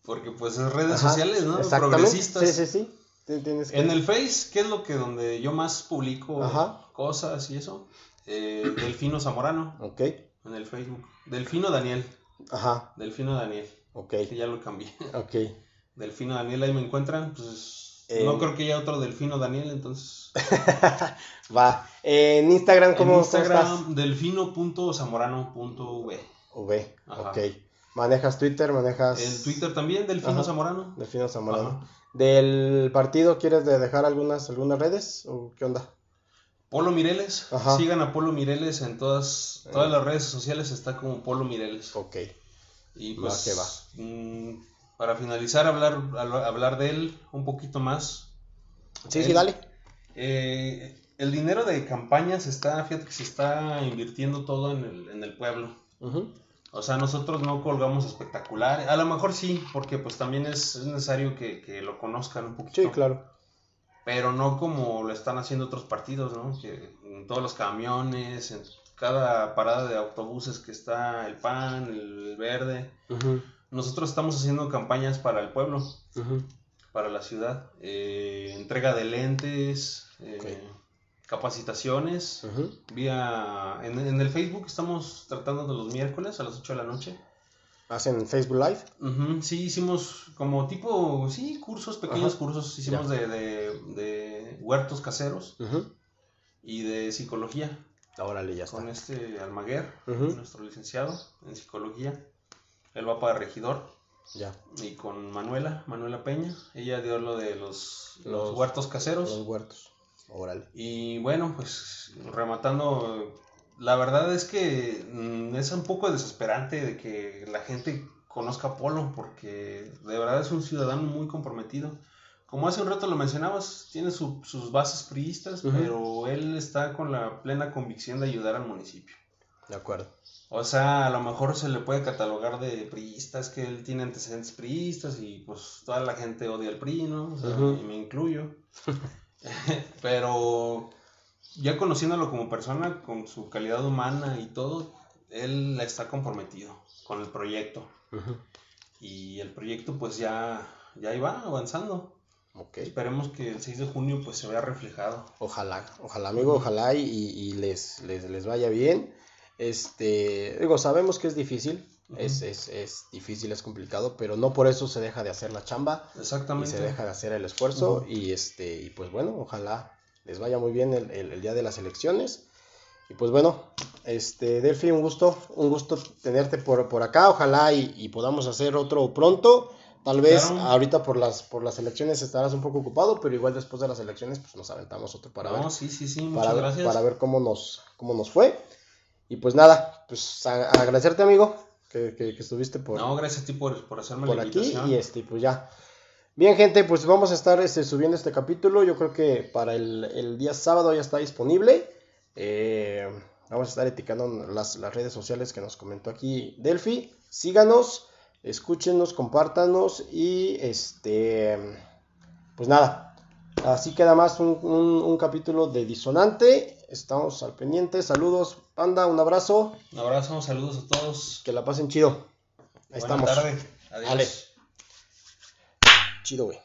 porque 0.03 0.32
pues 0.32 0.57
es 0.57 0.71
redes 0.73 0.99
sociales, 0.99 1.43
¿no? 1.45 1.57
Progresistas. 1.57 2.47
Sí, 2.47 2.53
sí, 2.53 2.67
sí. 2.67 2.99
En 3.28 3.89
el 3.89 4.03
Face, 4.03 4.51
¿qué 4.53 4.59
es 4.59 4.69
lo 4.69 4.84
que 4.84 4.93
donde 4.93 5.41
yo 5.41 5.51
más 5.51 5.82
publico 5.82 6.47
cosas 6.93 7.49
y 7.49 7.57
eso? 7.57 7.88
Eh, 8.28 8.71
Delfino 8.76 9.19
Zamorano. 9.19 9.76
Ok. 9.80 10.01
En 10.01 10.53
el 10.53 10.67
Facebook. 10.67 11.03
Delfino 11.26 11.71
Daniel. 11.71 12.05
Ajá. 12.51 12.93
Delfino 12.97 13.34
Daniel. 13.36 13.67
Ok. 13.96 14.10
Que 14.10 14.36
ya 14.36 14.46
lo 14.46 14.62
cambié. 14.62 14.93
Ok. 15.14 15.34
Delfino 15.96 16.36
Daniel, 16.36 16.62
ahí 16.64 16.74
me 16.74 16.82
encuentran. 16.82 17.34
Pues 17.34 18.06
no 18.10 18.34
eh, 18.34 18.38
creo 18.38 18.54
que 18.56 18.64
haya 18.64 18.78
otro 18.78 19.00
Delfino 19.00 19.38
Daniel, 19.39 19.70
entonces. 19.72 20.34
Va. 21.56 21.88
en 22.04 22.52
Instagram, 22.52 22.96
¿cómo 22.96 23.14
en 23.14 23.20
Instagram, 23.20 23.96
delfino.zamorano.v. 23.96 26.20
V. 26.54 26.96
Ok. 27.08 27.38
¿Manejas 27.96 28.38
Twitter? 28.38 28.74
¿Manejas...? 28.74 29.22
En 29.22 29.43
Twitter 29.43 29.74
también, 29.74 30.06
Delfino 30.06 30.43
Zamorano. 30.43 30.93
Delfino 30.98 31.30
Zamorano. 31.30 31.88
¿Del 32.14 32.91
partido 32.93 33.38
quieres 33.38 33.66
dejar 33.66 34.04
algunas, 34.06 34.50
algunas 34.50 34.78
redes 34.78 35.26
o 35.28 35.54
qué 35.56 35.64
onda? 35.64 35.89
Polo 36.68 36.91
Mireles. 36.91 37.48
Sigan 37.78 38.02
a 38.02 38.12
Polo 38.12 38.34
Mireles 38.34 38.82
en 38.82 38.98
todas, 38.98 39.70
todas 39.72 39.89
las 39.89 40.04
redes 40.04 40.26
sociales, 40.26 40.72
está 40.72 40.98
como 40.98 41.24
Polo 41.24 41.46
Mireles. 41.46 41.96
Ok. 41.96 42.18
Y 42.96 43.16
pues, 43.16 43.58
va. 43.58 44.04
Mm, 44.04 44.64
para 44.98 45.16
finalizar, 45.16 45.68
hablar, 45.68 46.02
hablar 46.18 46.78
de 46.78 46.89
él 46.89 47.20
un 47.32 47.46
poquito 47.46 47.80
más. 47.80 48.34
Sí, 49.10 49.24
sí, 49.24 49.34
dale. 49.34 49.56
Eh, 50.16 51.02
el 51.18 51.32
dinero 51.32 51.66
de 51.66 51.86
campañas 51.86 52.48
está, 52.48 52.84
fíjate 52.86 53.06
que 53.06 53.12
se 53.12 53.24
está 53.24 53.82
invirtiendo 53.84 54.46
todo 54.46 54.72
en 54.72 54.86
el, 54.86 55.10
en 55.10 55.24
el 55.24 55.36
pueblo. 55.36 55.76
O 56.72 56.82
sea, 56.82 56.98
nosotros 56.98 57.41
no 57.41 57.64
colgamos 57.64 58.06
espectaculares. 58.06 58.88
A 58.89 58.98
lo 58.98 59.06
mejor 59.06 59.34
sí, 59.34 59.64
porque 59.72 59.98
pues 59.98 60.18
también 60.18 60.46
es, 60.46 60.76
necesario 60.86 61.36
que, 61.36 61.82
lo 61.82 61.98
conozcan 61.98 62.46
un 62.46 62.56
poquito. 62.56 62.82
Sí, 62.82 62.89
claro. 62.89 63.24
Pero 64.04 64.34
no 64.34 64.60
como 64.60 65.04
lo 65.04 65.14
están 65.14 65.38
haciendo 65.38 65.66
otros 65.66 65.86
partidos, 65.86 66.34
¿no? 66.34 66.60
Que 66.62 66.96
en 67.06 67.28
todos 67.28 67.41
los 67.41 67.54
camiones, 67.54 68.52
en 68.52 68.62
cada 68.96 69.56
parada 69.56 69.88
de 69.88 69.98
autobuses 69.98 70.60
que 70.60 70.72
está 70.72 71.28
el 71.28 71.36
PAN, 71.36 71.88
el 71.88 72.36
verde. 72.38 72.89
Nosotros 73.72 74.10
estamos 74.10 74.36
haciendo 74.38 74.70
campañas 74.70 75.20
para 75.20 75.41
el 75.41 75.50
pueblo, 75.50 75.84
para 76.91 77.10
la 77.10 77.22
ciudad. 77.22 77.70
Eh, 77.82 78.54
entrega 78.56 78.93
de 78.93 79.06
lentes. 79.06 80.08
Eh, 80.20 80.62
capacitaciones 81.28 82.46
vía 82.93 83.80
en, 83.84 84.22
el 84.22 84.30
Facebook 84.30 84.66
estamos 84.68 85.26
tratando 85.28 85.68
de 85.68 85.74
los 85.74 85.91
miércoles 85.91 86.39
a 86.39 86.43
las 86.43 86.58
8 86.60 86.74
de 86.74 86.78
la 86.78 86.84
noche. 86.84 87.20
Hacen 87.89 88.28
Facebook 88.28 88.58
Live 88.58 89.41
sí 89.41 89.64
hicimos 89.64 90.32
como 90.36 90.68
tipo 90.68 91.28
sí 91.30 91.60
cursos 91.60 91.98
pequeños 91.98 92.36
cursos 92.36 92.78
hicimos 92.80 93.10
de, 93.10 93.28
de, 93.28 94.58
huertos 94.62 95.02
caseros 95.02 95.56
y 96.64 96.84
de 96.84 97.12
psicología 97.12 97.78
Órale, 98.18 98.55
ya 98.55 98.63
está. 98.63 98.78
con 98.78 98.89
este 98.89 99.39
Almaguer 99.39 99.93
nuestro 100.07 100.63
licenciado 100.63 101.20
en 101.45 101.55
psicología. 101.55 102.26
Él 102.93 103.07
va 103.07 103.20
para 103.20 103.38
regidor. 103.38 103.93
Ya. 104.34 104.53
Y 104.82 104.95
con 104.95 105.32
Manuela 105.32 105.84
Manuela 105.86 106.24
Peña. 106.24 106.55
Ella 106.74 107.01
dio 107.01 107.20
lo 107.20 107.38
de 107.38 107.55
los, 107.55 108.20
los 108.24 108.57
huertos 108.57 108.88
caseros. 108.88 109.30
los 109.30 109.47
huertos. 109.47 109.95
Y 110.74 111.20
bueno, 111.20 111.53
pues 111.55 112.13
rematando, 112.34 113.34
la 113.78 113.95
verdad 113.95 114.34
es 114.34 114.45
que 114.45 115.05
mm, 115.11 115.55
es 115.55 115.72
un 115.72 115.84
poco 115.84 116.11
desesperante 116.11 116.82
de 116.82 116.97
que 116.97 117.45
la 117.47 117.59
gente 117.59 118.07
conozca 118.28 118.70
a 118.70 118.78
Polo, 118.78 119.13
porque 119.16 119.93
de 120.01 120.20
verdad 120.20 120.41
es 120.41 120.51
un 120.51 120.63
ciudadano 120.63 121.03
muy 121.03 121.28
comprometido. 121.28 121.91
Como 122.56 122.70
hace 122.70 122.82
un 122.82 122.88
rato 122.88 123.06
lo 123.08 123.18
mencionabas, 123.18 123.89
tiene 123.91 124.12
sus 124.12 124.72
bases 124.72 125.03
priistas, 125.10 125.62
pero 125.62 126.26
él 126.28 126.56
está 126.56 126.93
con 126.93 127.12
la 127.12 127.41
plena 127.43 127.74
convicción 127.74 128.22
de 128.22 128.28
ayudar 128.28 128.56
al 128.56 128.66
municipio. 128.66 129.14
De 129.68 129.76
acuerdo. 129.76 130.08
O 130.47 130.64
sea, 130.64 131.06
a 131.06 131.10
lo 131.10 131.20
mejor 131.20 131.58
se 131.58 131.68
le 131.68 131.80
puede 131.80 132.01
catalogar 132.01 132.62
de 132.62 132.88
priistas, 132.89 133.49
que 133.49 133.68
él 133.68 133.84
tiene 133.84 134.03
antecedentes 134.03 134.53
priistas 134.53 135.20
y 135.20 135.39
pues 135.39 135.82
toda 135.86 135.99
la 135.99 136.16
gente 136.16 136.47
odia 136.47 136.70
al 136.70 136.80
PRI, 136.80 137.03
¿no? 137.03 137.36
y 137.78 137.84
me 137.84 137.97
incluyo. 137.97 138.56
Pero 140.01 140.91
ya 141.56 141.78
conociéndolo 141.78 142.30
como 142.30 142.49
persona, 142.49 143.01
con 143.01 143.28
su 143.28 143.49
calidad 143.49 143.86
humana 143.86 144.39
y 144.39 144.45
todo, 144.45 144.93
él 145.30 145.78
está 145.82 146.08
comprometido 146.08 146.74
con 147.03 147.20
el 147.20 147.28
proyecto. 147.28 147.86
Y 149.01 149.41
el 149.41 149.51
proyecto 149.51 149.97
pues 149.97 150.18
ya, 150.18 150.66
ya 150.95 151.14
iba 151.14 151.41
avanzando. 151.41 152.16
Esperemos 152.76 153.30
que 153.30 153.49
el 153.49 153.62
6 153.62 153.80
de 153.80 153.86
junio 153.86 154.22
pues 154.24 154.38
se 154.38 154.47
vea 154.47 154.62
reflejado. 154.62 155.26
Ojalá, 155.39 155.86
ojalá 156.01 156.30
amigo, 156.30 156.53
ojalá 156.53 156.93
y, 156.93 157.51
les, 157.53 158.01
les, 158.03 158.45
vaya 158.45 158.70
bien. 158.70 159.14
Este, 159.58 160.58
digo, 160.60 160.78
sabemos 160.78 161.20
que 161.20 161.28
es 161.28 161.36
difícil, 161.36 161.86
es, 162.18 162.41
es, 162.41 162.70
es, 162.70 163.06
difícil, 163.12 163.51
es 163.51 163.62
complicado, 163.62 164.16
pero 164.16 164.38
no 164.38 164.53
por 164.53 164.68
eso 164.68 164.88
se 164.88 165.01
deja 165.01 165.24
de 165.24 165.30
hacer 165.30 165.51
la 165.51 165.66
chamba. 165.66 166.10
Exactamente. 166.18 166.70
Y 166.70 166.74
se 166.74 166.82
deja 166.82 167.03
de 167.03 167.12
hacer 167.12 167.34
el 167.34 167.43
esfuerzo 167.43 168.06
y 168.08 168.32
este, 168.32 168.82
y 168.82 168.89
pues 168.89 169.12
bueno, 169.12 169.36
ojalá 169.38 169.91
les 170.24 170.39
vaya 170.39 170.58
muy 170.58 170.72
bien 170.72 170.93
el, 170.93 171.12
el, 171.12 171.41
día 171.41 171.53
de 171.53 171.64
las 171.64 171.78
elecciones. 171.78 172.47
Y 173.10 173.16
pues 173.16 173.32
bueno, 173.32 173.64
este, 174.06 174.62
Delphi, 174.62 174.91
un 174.91 175.01
gusto, 175.01 175.38
un 175.56 175.70
gusto 175.70 175.97
tenerte 176.22 176.58
por, 176.58 176.88
por 176.88 177.03
acá, 177.03 177.30
ojalá 177.30 177.74
y, 177.74 177.93
y 177.97 178.10
podamos 178.10 178.47
hacer 178.47 178.76
otro 178.76 179.14
pronto. 179.14 179.76
Tal 180.06 180.22
vez 180.22 180.43
ahorita 180.51 181.01
por 181.01 181.18
las 181.18 181.41
por 181.41 181.64
las 181.64 181.80
elecciones 181.80 182.22
estarás 182.22 182.53
un 182.53 182.62
poco 182.62 182.78
ocupado, 182.78 183.20
pero 183.20 183.34
igual 183.34 183.56
después 183.56 183.82
de 183.82 183.88
las 183.88 183.99
elecciones 183.99 184.38
pues 184.38 184.56
nos 184.56 184.70
aventamos 184.70 185.16
otro 185.16 185.32
para 185.32 185.51
ver. 185.51 185.72
sí, 185.72 185.89
sí, 185.89 186.08
sí, 186.08 186.22
muchas 186.22 186.45
para, 186.45 186.58
gracias. 186.60 186.86
Para 186.86 187.01
ver 187.01 187.18
cómo 187.18 187.39
nos 187.39 187.82
cómo 187.97 188.14
nos 188.14 188.30
fue. 188.30 188.56
Y 189.30 189.38
pues 189.38 189.56
nada, 189.56 190.06
pues 190.08 190.45
agradecerte 190.45 191.24
amigo 191.24 191.56
que, 191.89 192.16
que, 192.16 192.30
estuviste 192.38 192.78
por 192.78 192.99
No, 192.99 193.16
gracias 193.16 193.41
a 193.41 193.45
ti 193.47 193.53
por, 193.53 193.88
por 193.88 193.99
hacerme 193.99 194.28
por 194.28 194.39
aquí 194.39 194.78
y 194.88 194.93
este 194.93 195.24
pues 195.24 195.41
ya. 195.41 195.72
Bien, 196.36 196.56
gente, 196.56 196.84
pues 196.84 197.03
vamos 197.08 197.32
a 197.32 197.34
estar 197.34 197.60
este, 197.60 197.84
subiendo 197.84 198.16
este 198.16 198.32
capítulo. 198.32 198.84
Yo 198.84 198.95
creo 198.97 199.12
que 199.12 199.49
para 199.51 199.74
el, 199.74 200.03
el 200.14 200.38
día 200.38 200.53
sábado 200.53 200.93
ya 200.93 201.01
está 201.01 201.18
disponible. 201.18 201.89
Eh, 202.36 203.10
vamos 203.49 203.70
a 203.70 203.70
estar 203.70 203.88
etiquetando 203.88 204.45
las, 204.53 204.76
las 204.76 204.93
redes 204.93 205.14
sociales 205.14 205.51
que 205.51 205.62
nos 205.62 205.78
comentó 205.78 206.12
aquí 206.12 206.56
Delphi. 206.60 207.12
Síganos 207.28 208.10
escúchenos, 208.46 209.14
compártanos 209.14 210.06
y 210.12 210.58
este, 210.62 211.58
pues 212.56 212.70
nada, 212.70 213.16
así 213.66 213.96
queda 213.96 214.14
más 214.14 214.39
un, 214.39 215.18
capítulo 215.18 215.68
de 215.68 215.86
Disonante, 215.86 216.78
estamos 216.89 217.41
al 217.41 217.56
pendiente, 217.56 218.04
saludos, 218.04 218.58
Panda, 218.76 219.08
un 219.08 219.20
abrazo. 219.20 219.76
Un 219.91 220.00
abrazo, 220.00 220.41
saludos 220.41 220.84
a 220.84 220.88
todos. 220.88 221.41
Que 221.43 221.54
la 221.54 221.64
pasen 221.64 221.88
chido. 221.88 222.28
Ahí 222.91 223.00
estamos. 223.00 223.34
Tarde. 223.34 223.58
Adiós. 223.89 224.52
Chido, 226.24 226.46
güey. 226.46 226.60